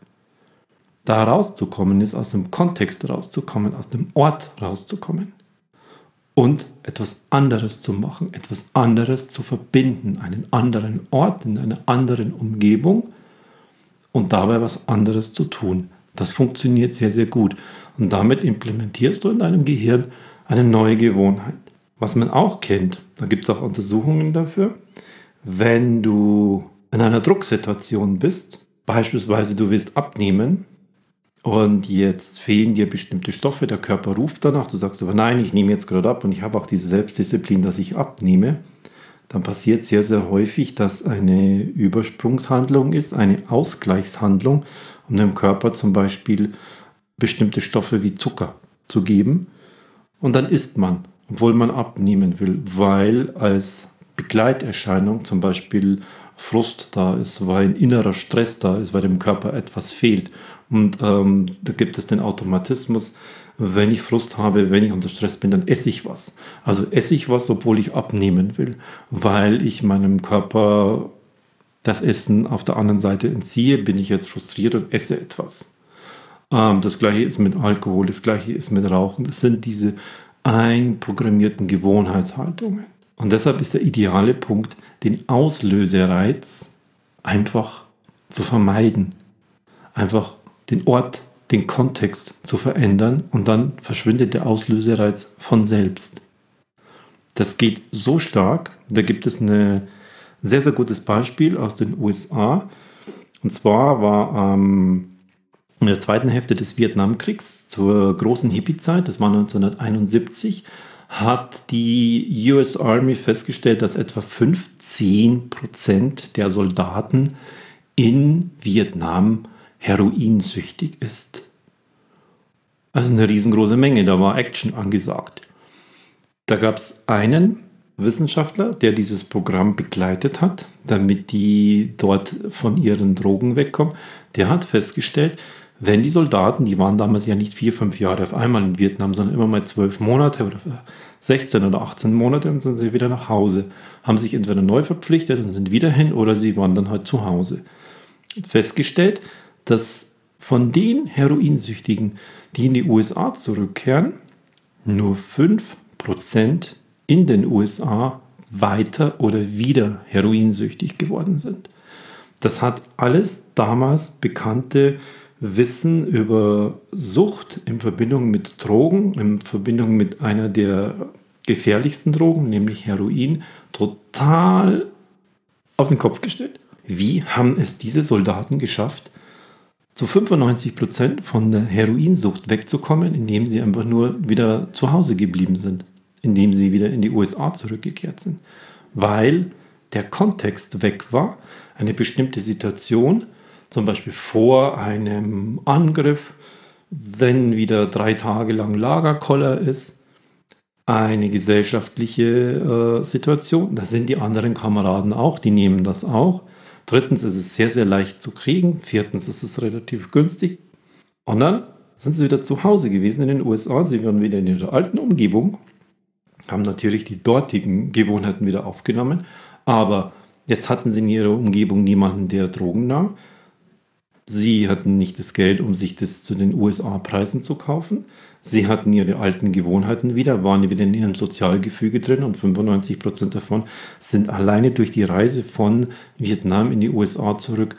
Da 1.04 1.24
rauszukommen 1.24 2.00
ist, 2.00 2.14
aus 2.14 2.32
dem 2.32 2.50
Kontext 2.50 3.08
rauszukommen, 3.08 3.74
aus 3.74 3.88
dem 3.88 4.08
Ort 4.14 4.50
rauszukommen 4.60 5.32
und 6.34 6.66
etwas 6.82 7.20
anderes 7.30 7.80
zu 7.80 7.92
machen, 7.92 8.34
etwas 8.34 8.64
anderes 8.74 9.28
zu 9.28 9.42
verbinden, 9.42 10.18
einen 10.18 10.46
anderen 10.50 11.06
Ort 11.10 11.46
in 11.46 11.56
einer 11.56 11.78
anderen 11.86 12.34
Umgebung 12.34 13.14
und 14.12 14.32
dabei 14.32 14.60
was 14.60 14.86
anderes 14.88 15.32
zu 15.32 15.44
tun. 15.44 15.88
Das 16.14 16.32
funktioniert 16.32 16.94
sehr, 16.94 17.10
sehr 17.10 17.26
gut. 17.26 17.56
Und 17.98 18.12
damit 18.12 18.44
implementierst 18.44 19.24
du 19.24 19.30
in 19.30 19.38
deinem 19.38 19.64
Gehirn 19.64 20.06
eine 20.46 20.64
neue 20.64 20.96
Gewohnheit. 20.96 21.54
Was 21.98 22.16
man 22.16 22.30
auch 22.30 22.60
kennt, 22.60 23.02
da 23.16 23.26
gibt 23.26 23.44
es 23.44 23.50
auch 23.50 23.60
Untersuchungen 23.60 24.32
dafür, 24.32 24.74
wenn 25.44 26.02
du 26.02 26.64
in 26.90 27.00
einer 27.00 27.20
Drucksituation 27.20 28.18
bist, 28.18 28.64
beispielsweise 28.86 29.54
du 29.54 29.70
willst 29.70 29.96
abnehmen 29.96 30.64
und 31.42 31.88
jetzt 31.88 32.38
fehlen 32.40 32.74
dir 32.74 32.88
bestimmte 32.88 33.32
Stoffe, 33.32 33.66
der 33.66 33.78
Körper 33.78 34.14
ruft 34.14 34.44
danach, 34.44 34.66
du 34.66 34.76
sagst 34.76 35.02
aber 35.02 35.14
nein, 35.14 35.40
ich 35.40 35.52
nehme 35.52 35.70
jetzt 35.70 35.86
gerade 35.86 36.08
ab 36.08 36.24
und 36.24 36.32
ich 36.32 36.42
habe 36.42 36.58
auch 36.58 36.66
diese 36.66 36.88
Selbstdisziplin, 36.88 37.62
dass 37.62 37.78
ich 37.78 37.96
abnehme, 37.96 38.60
dann 39.28 39.42
passiert 39.42 39.84
sehr, 39.84 40.02
sehr 40.02 40.30
häufig, 40.30 40.74
dass 40.74 41.04
eine 41.04 41.60
Übersprungshandlung 41.60 42.94
ist, 42.94 43.12
eine 43.12 43.42
Ausgleichshandlung, 43.48 44.64
um 45.08 45.16
dem 45.16 45.34
Körper 45.34 45.70
zum 45.70 45.92
Beispiel 45.92 46.54
bestimmte 47.18 47.60
Stoffe 47.60 48.02
wie 48.02 48.14
Zucker 48.14 48.54
zu 48.86 49.02
geben. 49.02 49.48
Und 50.20 50.34
dann 50.34 50.46
isst 50.46 50.78
man, 50.78 51.04
obwohl 51.30 51.52
man 51.52 51.70
abnehmen 51.70 52.40
will, 52.40 52.60
weil 52.64 53.30
als 53.36 53.88
Begleiterscheinung 54.16 55.24
zum 55.24 55.40
Beispiel 55.40 56.00
Frust 56.34 56.96
da 56.96 57.16
ist, 57.16 57.46
weil 57.46 57.66
ein 57.66 57.76
innerer 57.76 58.12
Stress 58.12 58.58
da 58.58 58.78
ist, 58.78 58.94
weil 58.94 59.02
dem 59.02 59.18
Körper 59.18 59.52
etwas 59.54 59.92
fehlt. 59.92 60.30
Und 60.70 60.98
ähm, 61.02 61.46
da 61.62 61.72
gibt 61.72 61.98
es 61.98 62.06
den 62.06 62.20
Automatismus, 62.20 63.12
wenn 63.58 63.90
ich 63.90 64.02
Frust 64.02 64.38
habe, 64.38 64.70
wenn 64.70 64.84
ich 64.84 64.92
unter 64.92 65.08
Stress 65.08 65.36
bin, 65.36 65.50
dann 65.50 65.66
esse 65.66 65.88
ich 65.88 66.04
was. 66.04 66.32
Also 66.64 66.86
esse 66.90 67.14
ich 67.14 67.28
was, 67.28 67.50
obwohl 67.50 67.78
ich 67.78 67.94
abnehmen 67.94 68.56
will, 68.56 68.76
weil 69.10 69.66
ich 69.66 69.82
meinem 69.82 70.22
Körper 70.22 71.10
das 71.82 72.00
Essen 72.00 72.46
auf 72.46 72.62
der 72.64 72.76
anderen 72.76 73.00
Seite 73.00 73.28
entziehe, 73.28 73.78
bin 73.78 73.98
ich 73.98 74.08
jetzt 74.08 74.28
frustriert 74.28 74.74
und 74.76 74.92
esse 74.92 75.20
etwas. 75.20 75.70
Ähm, 76.52 76.80
das 76.80 76.98
gleiche 76.98 77.22
ist 77.24 77.38
mit 77.38 77.56
Alkohol, 77.56 78.06
das 78.06 78.22
gleiche 78.22 78.52
ist 78.52 78.70
mit 78.70 78.88
Rauchen. 78.88 79.24
Das 79.24 79.40
sind 79.40 79.64
diese 79.64 79.94
einprogrammierten 80.44 81.66
Gewohnheitshaltungen. 81.66 82.84
Und 83.16 83.32
deshalb 83.32 83.60
ist 83.60 83.74
der 83.74 83.82
ideale 83.82 84.34
Punkt, 84.34 84.76
den 85.02 85.28
Auslösereiz 85.28 86.70
einfach 87.24 87.84
zu 88.28 88.42
vermeiden. 88.42 89.14
Einfach 89.94 90.34
den 90.70 90.86
Ort, 90.86 91.22
den 91.50 91.66
Kontext 91.66 92.34
zu 92.42 92.56
verändern 92.58 93.24
und 93.30 93.48
dann 93.48 93.72
verschwindet 93.80 94.34
der 94.34 94.46
Auslösereiz 94.46 95.32
von 95.38 95.66
selbst. 95.66 96.20
Das 97.34 97.56
geht 97.56 97.82
so 97.90 98.18
stark, 98.18 98.72
da 98.88 99.02
gibt 99.02 99.26
es 99.26 99.40
ein 99.40 99.88
sehr, 100.42 100.60
sehr 100.60 100.72
gutes 100.72 101.00
Beispiel 101.00 101.56
aus 101.56 101.76
den 101.76 101.98
USA. 101.98 102.68
Und 103.42 103.50
zwar 103.50 104.02
war 104.02 104.54
ähm, 104.54 105.10
in 105.80 105.86
der 105.86 106.00
zweiten 106.00 106.28
Hälfte 106.28 106.54
des 106.54 106.76
Vietnamkriegs 106.76 107.66
zur 107.68 108.16
großen 108.16 108.50
Hippie-Zeit, 108.50 109.08
das 109.08 109.20
war 109.20 109.28
1971, 109.28 110.64
hat 111.08 111.70
die 111.70 112.52
US 112.52 112.76
Army 112.76 113.14
festgestellt, 113.14 113.82
dass 113.82 113.96
etwa 113.96 114.20
15 114.20 115.48
Prozent 115.48 116.36
der 116.36 116.50
Soldaten 116.50 117.36
in 117.96 118.50
Vietnam 118.60 119.44
heroinsüchtig 119.78 121.00
ist. 121.00 121.48
Also 122.92 123.10
eine 123.10 123.28
riesengroße 123.28 123.76
Menge, 123.76 124.04
da 124.04 124.20
war 124.20 124.36
Action 124.36 124.74
angesagt. 124.74 125.42
Da 126.46 126.56
gab 126.56 126.76
es 126.76 127.02
einen 127.06 127.64
Wissenschaftler, 127.96 128.70
der 128.70 128.92
dieses 128.92 129.24
Programm 129.24 129.76
begleitet 129.76 130.40
hat, 130.40 130.66
damit 130.86 131.32
die 131.32 131.94
dort 131.96 132.34
von 132.50 132.76
ihren 132.76 133.14
Drogen 133.14 133.56
wegkommen. 133.56 133.94
Der 134.36 134.48
hat 134.48 134.64
festgestellt, 134.64 135.38
wenn 135.80 136.02
die 136.02 136.10
Soldaten, 136.10 136.64
die 136.64 136.78
waren 136.78 136.98
damals 136.98 137.26
ja 137.26 137.34
nicht 137.34 137.54
vier, 137.54 137.72
fünf 137.72 138.00
Jahre 138.00 138.22
auf 138.22 138.34
einmal 138.34 138.64
in 138.64 138.78
Vietnam, 138.78 139.14
sondern 139.14 139.34
immer 139.34 139.46
mal 139.46 139.64
zwölf 139.64 140.00
Monate 140.00 140.44
oder 140.44 140.58
16 141.20 141.64
oder 141.64 141.82
18 141.82 142.12
Monate 142.12 142.50
und 142.50 142.62
sind 142.62 142.78
sie 142.78 142.94
wieder 142.94 143.08
nach 143.08 143.28
Hause, 143.28 143.66
haben 144.02 144.18
sich 144.18 144.34
entweder 144.34 144.62
neu 144.62 144.82
verpflichtet 144.82 145.40
und 145.40 145.52
sind 145.52 145.70
wieder 145.70 145.90
hin 145.90 146.12
oder 146.12 146.34
sie 146.34 146.56
waren 146.56 146.74
dann 146.74 146.90
halt 146.90 147.06
zu 147.06 147.24
Hause. 147.24 147.62
Festgestellt, 148.48 149.20
dass 149.70 150.06
von 150.38 150.72
den 150.72 151.06
Heroinsüchtigen, 151.06 152.12
die 152.56 152.66
in 152.66 152.74
die 152.74 152.84
USA 152.84 153.34
zurückkehren, 153.34 154.14
nur 154.84 155.16
5% 155.16 156.76
in 157.06 157.26
den 157.26 157.46
USA 157.46 158.20
weiter 158.50 159.20
oder 159.20 159.56
wieder 159.56 160.00
heroinsüchtig 160.06 160.96
geworden 160.96 161.38
sind. 161.38 161.68
Das 162.40 162.62
hat 162.62 162.82
alles 162.96 163.42
damals 163.54 164.12
bekannte 164.12 164.98
Wissen 165.40 166.06
über 166.06 166.80
Sucht 166.92 167.60
in 167.64 167.80
Verbindung 167.80 168.30
mit 168.30 168.54
Drogen, 168.64 169.14
in 169.14 169.40
Verbindung 169.40 169.96
mit 169.96 170.20
einer 170.20 170.48
der 170.48 170.94
gefährlichsten 171.46 172.12
Drogen, 172.12 172.48
nämlich 172.48 172.86
Heroin, 172.86 173.42
total 173.72 174.86
auf 175.76 175.88
den 175.88 175.98
Kopf 175.98 176.20
gestellt. 176.20 176.58
Wie 176.86 177.22
haben 177.22 177.58
es 177.60 177.76
diese 177.78 178.02
Soldaten 178.02 178.58
geschafft, 178.58 179.10
zu 179.98 180.06
95 180.06 180.76
Prozent 180.76 181.24
von 181.24 181.50
der 181.50 181.62
Heroinsucht 181.62 182.48
wegzukommen, 182.48 183.16
indem 183.16 183.46
sie 183.46 183.60
einfach 183.60 183.82
nur 183.82 184.14
wieder 184.28 184.72
zu 184.72 184.92
Hause 184.92 185.16
geblieben 185.16 185.56
sind, 185.56 185.84
indem 186.22 186.52
sie 186.52 186.70
wieder 186.70 186.88
in 186.88 187.02
die 187.02 187.10
USA 187.10 187.52
zurückgekehrt 187.52 188.20
sind, 188.20 188.38
weil 188.94 189.50
der 189.92 190.04
Kontext 190.04 190.82
weg 190.82 191.12
war, 191.12 191.38
eine 191.74 191.94
bestimmte 191.94 192.40
Situation, 192.40 193.26
zum 193.70 193.86
Beispiel 193.86 194.12
vor 194.12 194.78
einem 194.78 195.62
Angriff, 195.64 196.32
wenn 196.90 197.56
wieder 197.56 197.86
drei 197.86 198.14
Tage 198.14 198.52
lang 198.52 198.74
Lagerkoller 198.74 199.58
ist, 199.58 199.96
eine 200.86 201.28
gesellschaftliche 201.28 203.00
äh, 203.00 203.04
Situation, 203.04 203.74
da 203.74 203.84
sind 203.84 204.08
die 204.08 204.18
anderen 204.18 204.54
Kameraden 204.54 205.12
auch, 205.12 205.40
die 205.40 205.50
nehmen 205.50 205.82
das 205.82 206.04
auch 206.04 206.42
Drittens 206.88 207.22
ist 207.22 207.36
es 207.36 207.54
sehr, 207.54 207.68
sehr 207.68 207.84
leicht 207.84 208.22
zu 208.22 208.30
kriegen. 208.30 208.80
Viertens 208.80 209.28
ist 209.28 209.42
es 209.42 209.60
relativ 209.60 210.10
günstig. 210.10 210.58
Und 211.26 211.40
dann 211.40 211.64
sind 211.98 212.16
sie 212.16 212.24
wieder 212.24 212.42
zu 212.42 212.64
Hause 212.64 212.88
gewesen 212.88 213.20
in 213.20 213.28
den 213.28 213.46
USA. 213.46 213.84
Sie 213.84 214.02
waren 214.06 214.22
wieder 214.22 214.38
in 214.38 214.46
ihrer 214.46 214.72
alten 214.72 214.98
Umgebung, 214.98 215.58
haben 216.48 216.62
natürlich 216.62 217.04
die 217.04 217.22
dortigen 217.22 217.92
Gewohnheiten 217.92 218.46
wieder 218.46 218.64
aufgenommen. 218.66 219.26
Aber 219.66 220.12
jetzt 220.46 220.70
hatten 220.70 220.90
sie 220.90 221.00
in 221.00 221.08
ihrer 221.08 221.30
Umgebung 221.30 221.84
niemanden, 221.84 222.28
der 222.28 222.48
Drogen 222.48 222.86
nahm. 222.86 223.16
Sie 224.30 224.68
hatten 224.68 224.98
nicht 224.98 225.18
das 225.18 225.32
Geld, 225.32 225.58
um 225.62 225.74
sich 225.74 225.94
das 225.94 226.22
zu 226.22 226.34
den 226.34 226.52
USA-Preisen 226.52 227.42
zu 227.42 227.54
kaufen. 227.54 228.04
Sie 228.42 228.66
hatten 228.66 228.92
ihre 228.92 229.16
alten 229.16 229.52
Gewohnheiten 229.52 230.16
wieder, 230.16 230.44
waren 230.44 230.68
wieder 230.70 230.84
in 230.84 230.92
ihrem 230.92 231.14
Sozialgefüge 231.14 232.00
drin 232.00 232.22
und 232.22 232.36
95 232.36 232.98
Prozent 232.98 233.34
davon 233.34 233.62
sind 233.98 234.28
alleine 234.28 234.70
durch 234.70 234.90
die 234.90 235.04
Reise 235.04 235.42
von 235.42 235.86
Vietnam 236.18 236.72
in 236.72 236.80
die 236.80 236.90
USA 236.90 237.38
zurück 237.38 237.76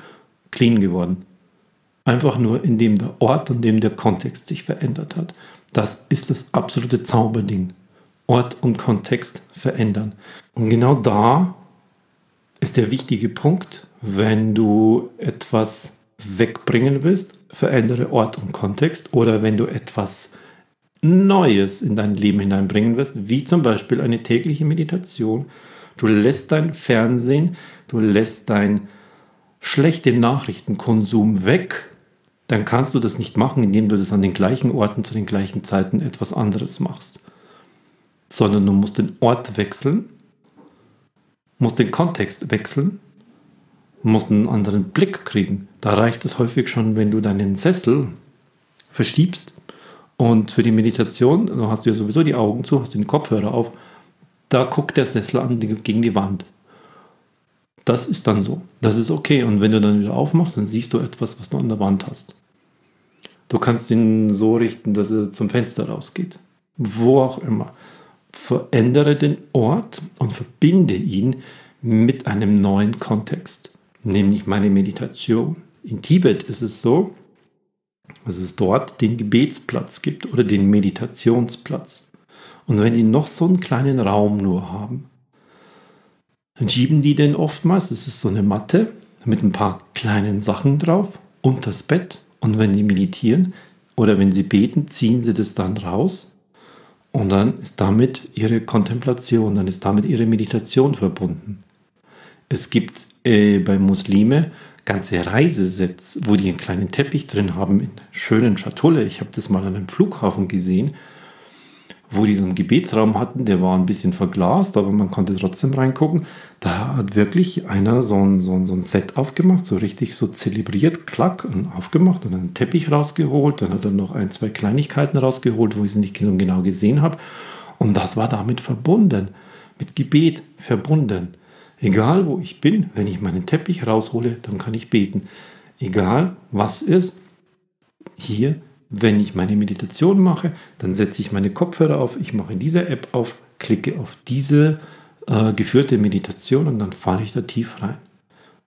clean 0.49 0.81
geworden. 0.81 1.17
Einfach 2.03 2.39
nur, 2.39 2.63
indem 2.63 2.95
der 2.95 3.13
Ort 3.19 3.51
und 3.51 3.57
indem 3.57 3.79
der 3.79 3.91
Kontext 3.91 4.47
sich 4.47 4.63
verändert 4.63 5.15
hat. 5.15 5.35
Das 5.71 6.07
ist 6.09 6.31
das 6.31 6.47
absolute 6.51 7.03
Zauberding. 7.03 7.67
Ort 8.25 8.57
und 8.61 8.79
Kontext 8.79 9.43
verändern. 9.51 10.13
Und 10.55 10.69
genau 10.69 10.95
da 10.95 11.53
ist 12.59 12.75
der 12.75 12.89
wichtige 12.89 13.29
Punkt, 13.29 13.85
wenn 14.01 14.55
du 14.55 15.11
etwas 15.19 15.93
wegbringen 16.19 17.03
willst, 17.03 17.39
verändere 17.51 18.11
Ort 18.11 18.37
und 18.37 18.51
Kontext 18.51 19.13
oder 19.13 19.41
wenn 19.41 19.57
du 19.57 19.65
etwas 19.65 20.29
Neues 21.01 21.81
in 21.81 21.95
dein 21.95 22.15
Leben 22.15 22.41
hineinbringen 22.41 22.97
wirst, 22.97 23.29
wie 23.29 23.45
zum 23.45 23.61
Beispiel 23.61 24.01
eine 24.01 24.21
tägliche 24.21 24.65
Meditation. 24.65 25.45
Du 25.95 26.07
lässt 26.07 26.51
dein 26.51 26.73
Fernsehen, 26.73 27.55
du 27.87 27.99
lässt 27.99 28.49
dein 28.49 28.89
schlechte 29.61 30.11
Nachrichtenkonsum 30.11 31.45
weg, 31.45 31.89
dann 32.47 32.65
kannst 32.65 32.95
du 32.95 32.99
das 32.99 33.17
nicht 33.17 33.37
machen, 33.37 33.63
indem 33.63 33.89
du 33.89 33.95
das 33.95 34.11
an 34.11 34.21
den 34.21 34.33
gleichen 34.33 34.71
Orten 34.71 35.03
zu 35.03 35.13
den 35.13 35.25
gleichen 35.25 35.63
Zeiten 35.63 36.01
etwas 36.01 36.33
anderes 36.33 36.79
machst. 36.79 37.19
Sondern 38.29 38.65
du 38.65 38.73
musst 38.73 38.97
den 38.97 39.15
Ort 39.19 39.57
wechseln, 39.57 40.09
musst 41.59 41.79
den 41.79 41.91
Kontext 41.91 42.51
wechseln, 42.51 42.99
musst 44.03 44.31
einen 44.31 44.47
anderen 44.47 44.85
Blick 44.85 45.25
kriegen. 45.25 45.67
Da 45.81 45.93
reicht 45.93 46.25
es 46.25 46.39
häufig 46.39 46.69
schon, 46.69 46.95
wenn 46.95 47.11
du 47.11 47.21
deinen 47.21 47.55
Sessel 47.55 48.09
verschiebst 48.89 49.53
und 50.17 50.51
für 50.51 50.63
die 50.63 50.71
Meditation, 50.71 51.45
du 51.45 51.67
hast 51.67 51.85
du 51.85 51.91
ja 51.91 51.95
sowieso 51.95 52.23
die 52.23 52.35
Augen 52.35 52.63
zu, 52.63 52.81
hast 52.81 52.93
den 52.93 53.07
Kopfhörer 53.07 53.53
auf, 53.53 53.71
da 54.49 54.65
guckt 54.65 54.97
der 54.97 55.05
Sessel 55.05 55.39
an 55.39 55.59
gegen 55.59 56.01
die 56.01 56.15
Wand. 56.15 56.45
Das 57.85 58.05
ist 58.05 58.27
dann 58.27 58.41
so. 58.41 58.61
Das 58.81 58.97
ist 58.97 59.11
okay. 59.11 59.43
Und 59.43 59.61
wenn 59.61 59.71
du 59.71 59.79
dann 59.79 60.01
wieder 60.01 60.13
aufmachst, 60.13 60.57
dann 60.57 60.65
siehst 60.65 60.93
du 60.93 60.99
etwas, 60.99 61.39
was 61.39 61.49
du 61.49 61.57
an 61.57 61.69
der 61.69 61.79
Wand 61.79 62.05
hast. 62.07 62.35
Du 63.47 63.57
kannst 63.57 63.89
ihn 63.89 64.31
so 64.31 64.57
richten, 64.57 64.93
dass 64.93 65.09
er 65.09 65.31
zum 65.31 65.49
Fenster 65.49 65.87
rausgeht. 65.89 66.37
Wo 66.77 67.21
auch 67.21 67.39
immer. 67.39 67.73
Verändere 68.31 69.15
den 69.15 69.37
Ort 69.53 70.01
und 70.19 70.33
verbinde 70.33 70.95
ihn 70.95 71.37
mit 71.81 72.27
einem 72.27 72.55
neuen 72.55 72.99
Kontext, 72.99 73.71
nämlich 74.03 74.47
meine 74.47 74.69
Meditation. 74.69 75.57
In 75.83 76.01
Tibet 76.01 76.43
ist 76.43 76.61
es 76.61 76.81
so, 76.81 77.13
dass 78.25 78.37
es 78.37 78.55
dort 78.55 79.01
den 79.01 79.17
Gebetsplatz 79.17 80.01
gibt 80.01 80.31
oder 80.31 80.43
den 80.43 80.69
Meditationsplatz. 80.69 82.09
Und 82.65 82.79
wenn 82.79 82.93
die 82.93 83.03
noch 83.03 83.27
so 83.27 83.45
einen 83.45 83.59
kleinen 83.59 83.99
Raum 83.99 84.37
nur 84.37 84.71
haben, 84.71 85.09
dann 86.55 86.69
schieben 86.69 87.01
die 87.01 87.15
den 87.15 87.35
oftmals, 87.35 87.89
das 87.89 88.07
ist 88.07 88.19
so 88.21 88.29
eine 88.29 88.43
Matte 88.43 88.93
mit 89.25 89.43
ein 89.43 89.51
paar 89.51 89.81
kleinen 89.93 90.41
Sachen 90.41 90.77
drauf, 90.77 91.07
unter 91.41 91.71
das 91.71 91.83
Bett. 91.83 92.25
Und 92.41 92.57
wenn 92.57 92.73
die 92.73 92.83
meditieren 92.83 93.53
oder 93.95 94.17
wenn 94.17 94.31
sie 94.31 94.43
beten, 94.43 94.87
ziehen 94.89 95.21
sie 95.21 95.33
das 95.33 95.55
dann 95.55 95.77
raus. 95.77 96.35
Und 97.11 97.29
dann 97.29 97.59
ist 97.59 97.81
damit 97.81 98.29
ihre 98.35 98.61
Kontemplation, 98.61 99.55
dann 99.55 99.67
ist 99.67 99.83
damit 99.83 100.05
ihre 100.05 100.25
Meditation 100.25 100.93
verbunden. 100.93 101.63
Es 102.49 102.69
gibt 102.69 103.07
äh, 103.23 103.59
bei 103.59 103.77
Muslime 103.77 104.51
ganze 104.89 105.23
Reisesets, 105.23 106.19
wo 106.25 106.35
die 106.35 106.49
einen 106.49 106.57
kleinen 106.57 106.89
Teppich 106.89 107.27
drin 107.27 107.53
haben, 107.53 107.79
in 107.79 107.91
schönen 108.11 108.57
Schatulle. 108.57 109.03
Ich 109.03 109.19
habe 109.19 109.29
das 109.33 109.49
mal 109.49 109.63
an 109.63 109.75
einem 109.75 109.87
Flughafen 109.87 110.47
gesehen, 110.47 110.95
wo 112.09 112.25
die 112.25 112.35
so 112.35 112.43
einen 112.43 112.55
Gebetsraum 112.55 113.19
hatten, 113.19 113.45
der 113.45 113.61
war 113.61 113.77
ein 113.77 113.85
bisschen 113.85 114.13
verglast, 114.13 114.77
aber 114.77 114.91
man 114.91 115.11
konnte 115.11 115.35
trotzdem 115.35 115.75
reingucken. 115.75 116.25
Da 116.59 116.95
hat 116.97 117.15
wirklich 117.15 117.69
einer 117.69 118.01
so 118.01 118.15
ein, 118.15 118.41
so 118.41 118.53
ein, 118.53 118.65
so 118.65 118.73
ein 118.73 118.81
Set 118.81 119.15
aufgemacht, 119.15 119.67
so 119.67 119.77
richtig 119.77 120.15
so 120.15 120.25
zelebriert, 120.25 121.05
klack, 121.05 121.45
und 121.45 121.67
aufgemacht 121.77 122.25
und 122.25 122.33
einen 122.33 122.55
Teppich 122.55 122.89
rausgeholt. 122.89 123.61
Dann 123.61 123.69
hat 123.69 123.85
er 123.85 123.91
noch 123.91 124.13
ein, 124.13 124.31
zwei 124.31 124.49
Kleinigkeiten 124.49 125.19
rausgeholt, 125.19 125.77
wo 125.77 125.85
ich 125.85 125.91
es 125.91 125.97
nicht 125.97 126.15
genau 126.15 126.63
gesehen 126.63 127.03
habe. 127.03 127.19
Und 127.77 127.95
das 127.95 128.17
war 128.17 128.27
damit 128.27 128.59
verbunden, 128.59 129.29
mit 129.77 129.95
Gebet 129.95 130.41
verbunden. 130.57 131.29
Egal 131.81 132.25
wo 132.25 132.39
ich 132.39 132.61
bin, 132.61 132.89
wenn 132.93 133.07
ich 133.07 133.21
meinen 133.21 133.45
Teppich 133.45 133.87
raushole, 133.87 134.37
dann 134.41 134.57
kann 134.57 134.73
ich 134.73 134.89
beten. 134.89 135.23
Egal 135.79 136.35
was 136.51 136.81
ist, 136.81 137.19
hier, 138.17 138.55
wenn 138.89 139.19
ich 139.19 139.35
meine 139.35 139.55
Meditation 139.55 140.19
mache, 140.19 140.51
dann 140.77 140.93
setze 140.93 141.21
ich 141.21 141.31
meine 141.31 141.51
Kopfhörer 141.51 141.99
auf, 141.99 142.19
ich 142.19 142.33
mache 142.33 142.53
in 142.53 142.59
dieser 142.59 142.89
App 142.89 143.07
auf, 143.13 143.35
klicke 143.59 143.99
auf 143.99 144.17
diese 144.27 144.79
äh, 145.27 145.53
geführte 145.53 145.97
Meditation 145.97 146.67
und 146.67 146.79
dann 146.79 146.91
falle 146.91 147.23
ich 147.23 147.33
da 147.33 147.41
tief 147.41 147.81
rein. 147.81 147.97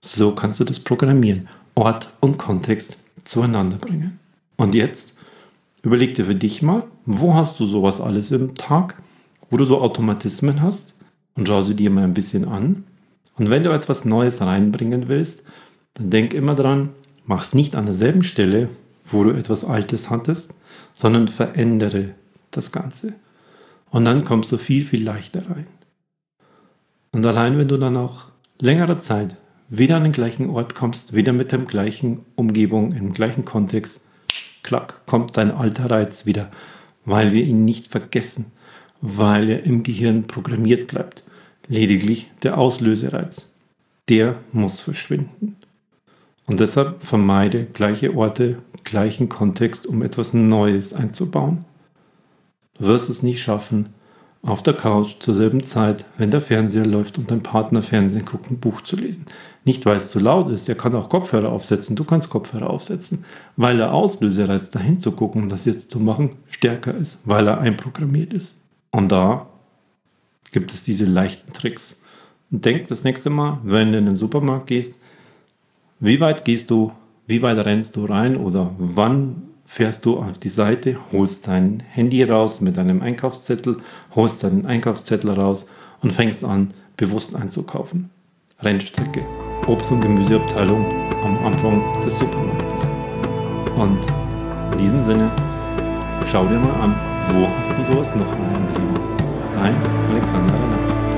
So 0.00 0.34
kannst 0.34 0.60
du 0.60 0.64
das 0.64 0.80
programmieren, 0.80 1.48
Ort 1.74 2.12
und 2.20 2.38
Kontext 2.38 3.02
zueinander 3.24 3.76
bringen. 3.76 4.18
Und 4.56 4.74
jetzt 4.74 5.14
überleg 5.82 6.14
dir 6.14 6.26
für 6.26 6.34
dich 6.34 6.62
mal, 6.62 6.84
wo 7.04 7.34
hast 7.34 7.60
du 7.60 7.66
sowas 7.66 8.00
alles 8.00 8.30
im 8.30 8.54
Tag, 8.54 8.96
wo 9.50 9.56
du 9.56 9.64
so 9.64 9.80
Automatismen 9.80 10.62
hast 10.62 10.94
und 11.34 11.48
schau 11.48 11.62
sie 11.62 11.74
dir 11.74 11.90
mal 11.90 12.04
ein 12.04 12.14
bisschen 12.14 12.46
an 12.46 12.84
und 13.36 13.50
wenn 13.50 13.62
du 13.62 13.70
etwas 13.70 14.04
Neues 14.04 14.40
reinbringen 14.40 15.08
willst, 15.08 15.44
dann 15.94 16.10
denk 16.10 16.34
immer 16.34 16.54
dran, 16.54 16.90
mach 17.24 17.42
es 17.42 17.54
nicht 17.54 17.76
an 17.76 17.86
derselben 17.86 18.22
Stelle, 18.22 18.68
wo 19.04 19.24
du 19.24 19.30
etwas 19.30 19.64
Altes 19.64 20.10
hattest, 20.10 20.54
sondern 20.94 21.28
verändere 21.28 22.14
das 22.50 22.72
Ganze. 22.72 23.14
Und 23.90 24.04
dann 24.04 24.24
kommst 24.24 24.52
du 24.52 24.58
viel, 24.58 24.84
viel 24.84 25.04
leichter 25.04 25.48
rein. 25.50 25.66
Und 27.10 27.26
allein 27.26 27.58
wenn 27.58 27.68
du 27.68 27.76
dann 27.76 27.96
auch 27.96 28.26
längere 28.60 28.98
Zeit 28.98 29.36
wieder 29.68 29.96
an 29.96 30.04
den 30.04 30.12
gleichen 30.12 30.50
Ort 30.50 30.74
kommst, 30.74 31.14
wieder 31.14 31.32
mit 31.32 31.52
der 31.52 31.60
gleichen 31.60 32.24
Umgebung, 32.36 32.92
im 32.92 33.12
gleichen 33.12 33.44
Kontext, 33.44 34.04
klack, 34.62 35.06
kommt 35.06 35.36
dein 35.36 35.50
alter 35.50 35.90
Reiz 35.90 36.26
wieder, 36.26 36.50
weil 37.04 37.32
wir 37.32 37.44
ihn 37.44 37.64
nicht 37.64 37.88
vergessen, 37.88 38.52
weil 39.00 39.50
er 39.50 39.64
im 39.64 39.82
Gehirn 39.82 40.26
programmiert 40.26 40.86
bleibt 40.86 41.22
lediglich 41.68 42.30
der 42.42 42.58
Auslösereiz. 42.58 43.52
Der 44.08 44.36
muss 44.52 44.80
verschwinden. 44.80 45.56
Und 46.46 46.60
deshalb 46.60 47.02
vermeide 47.02 47.64
gleiche 47.64 48.16
Orte, 48.16 48.58
gleichen 48.84 49.28
Kontext, 49.28 49.86
um 49.86 50.02
etwas 50.02 50.34
Neues 50.34 50.92
einzubauen. 50.92 51.64
Du 52.78 52.86
wirst 52.86 53.08
es 53.08 53.22
nicht 53.22 53.42
schaffen, 53.42 53.90
auf 54.42 54.62
der 54.62 54.74
Couch 54.74 55.14
zur 55.20 55.36
selben 55.36 55.62
Zeit, 55.62 56.04
wenn 56.18 56.32
der 56.32 56.40
Fernseher 56.40 56.84
läuft 56.84 57.16
und 57.16 57.30
dein 57.30 57.44
Partner 57.44 57.80
Fernsehen 57.80 58.24
guckt, 58.24 58.50
ein 58.50 58.58
Buch 58.58 58.80
zu 58.82 58.96
lesen. 58.96 59.26
Nicht, 59.64 59.86
weil 59.86 59.96
es 59.96 60.10
zu 60.10 60.18
laut 60.18 60.50
ist, 60.50 60.68
er 60.68 60.74
kann 60.74 60.96
auch 60.96 61.08
Kopfhörer 61.08 61.50
aufsetzen, 61.50 61.94
du 61.94 62.02
kannst 62.02 62.28
Kopfhörer 62.28 62.68
aufsetzen, 62.68 63.24
weil 63.56 63.76
der 63.76 63.94
Auslösereiz 63.94 64.70
dahin 64.70 64.98
zu 64.98 65.12
gucken 65.12 65.44
und 65.44 65.48
das 65.52 65.64
jetzt 65.64 65.92
zu 65.92 66.00
machen 66.00 66.30
stärker 66.50 66.94
ist, 66.94 67.20
weil 67.24 67.46
er 67.46 67.60
einprogrammiert 67.60 68.32
ist. 68.32 68.60
Und 68.90 69.12
da 69.12 69.46
gibt 70.52 70.72
es 70.72 70.82
diese 70.82 71.04
leichten 71.04 71.52
Tricks. 71.52 72.00
Und 72.50 72.64
denk 72.64 72.88
das 72.88 73.02
nächste 73.02 73.30
Mal, 73.30 73.58
wenn 73.64 73.92
du 73.92 73.98
in 73.98 74.06
den 74.06 74.16
Supermarkt 74.16 74.68
gehst, 74.68 74.94
wie 75.98 76.20
weit 76.20 76.44
gehst 76.44 76.70
du, 76.70 76.92
wie 77.26 77.42
weit 77.42 77.64
rennst 77.64 77.96
du 77.96 78.04
rein 78.04 78.36
oder 78.36 78.74
wann 78.78 79.42
fährst 79.64 80.04
du 80.04 80.18
auf 80.18 80.38
die 80.38 80.50
Seite, 80.50 80.98
holst 81.12 81.48
dein 81.48 81.80
Handy 81.80 82.22
raus 82.22 82.60
mit 82.60 82.76
deinem 82.76 83.00
Einkaufszettel, 83.00 83.78
holst 84.14 84.44
deinen 84.44 84.66
Einkaufszettel 84.66 85.30
raus 85.30 85.66
und 86.02 86.12
fängst 86.12 86.44
an, 86.44 86.74
bewusst 86.96 87.34
einzukaufen. 87.34 88.10
Rennstrecke, 88.60 89.24
Obst- 89.66 89.90
und 89.90 90.02
Gemüseabteilung 90.02 90.84
am 91.24 91.38
Anfang 91.46 91.82
des 92.04 92.18
Supermarktes. 92.18 92.92
Und 93.76 93.98
in 94.72 94.78
diesem 94.78 95.02
Sinne, 95.02 95.30
schau 96.30 96.44
dir 96.46 96.58
mal 96.58 96.80
an, 96.80 96.94
wo 97.32 97.48
hast 97.58 97.72
du 97.72 97.92
sowas 97.92 98.14
noch 98.14 98.30
in 98.36 98.52
deinem 98.52 98.68
Leben? 98.74 99.11
Dein 99.54 99.76
Alexander 100.10 100.54
Renner. 100.54 101.11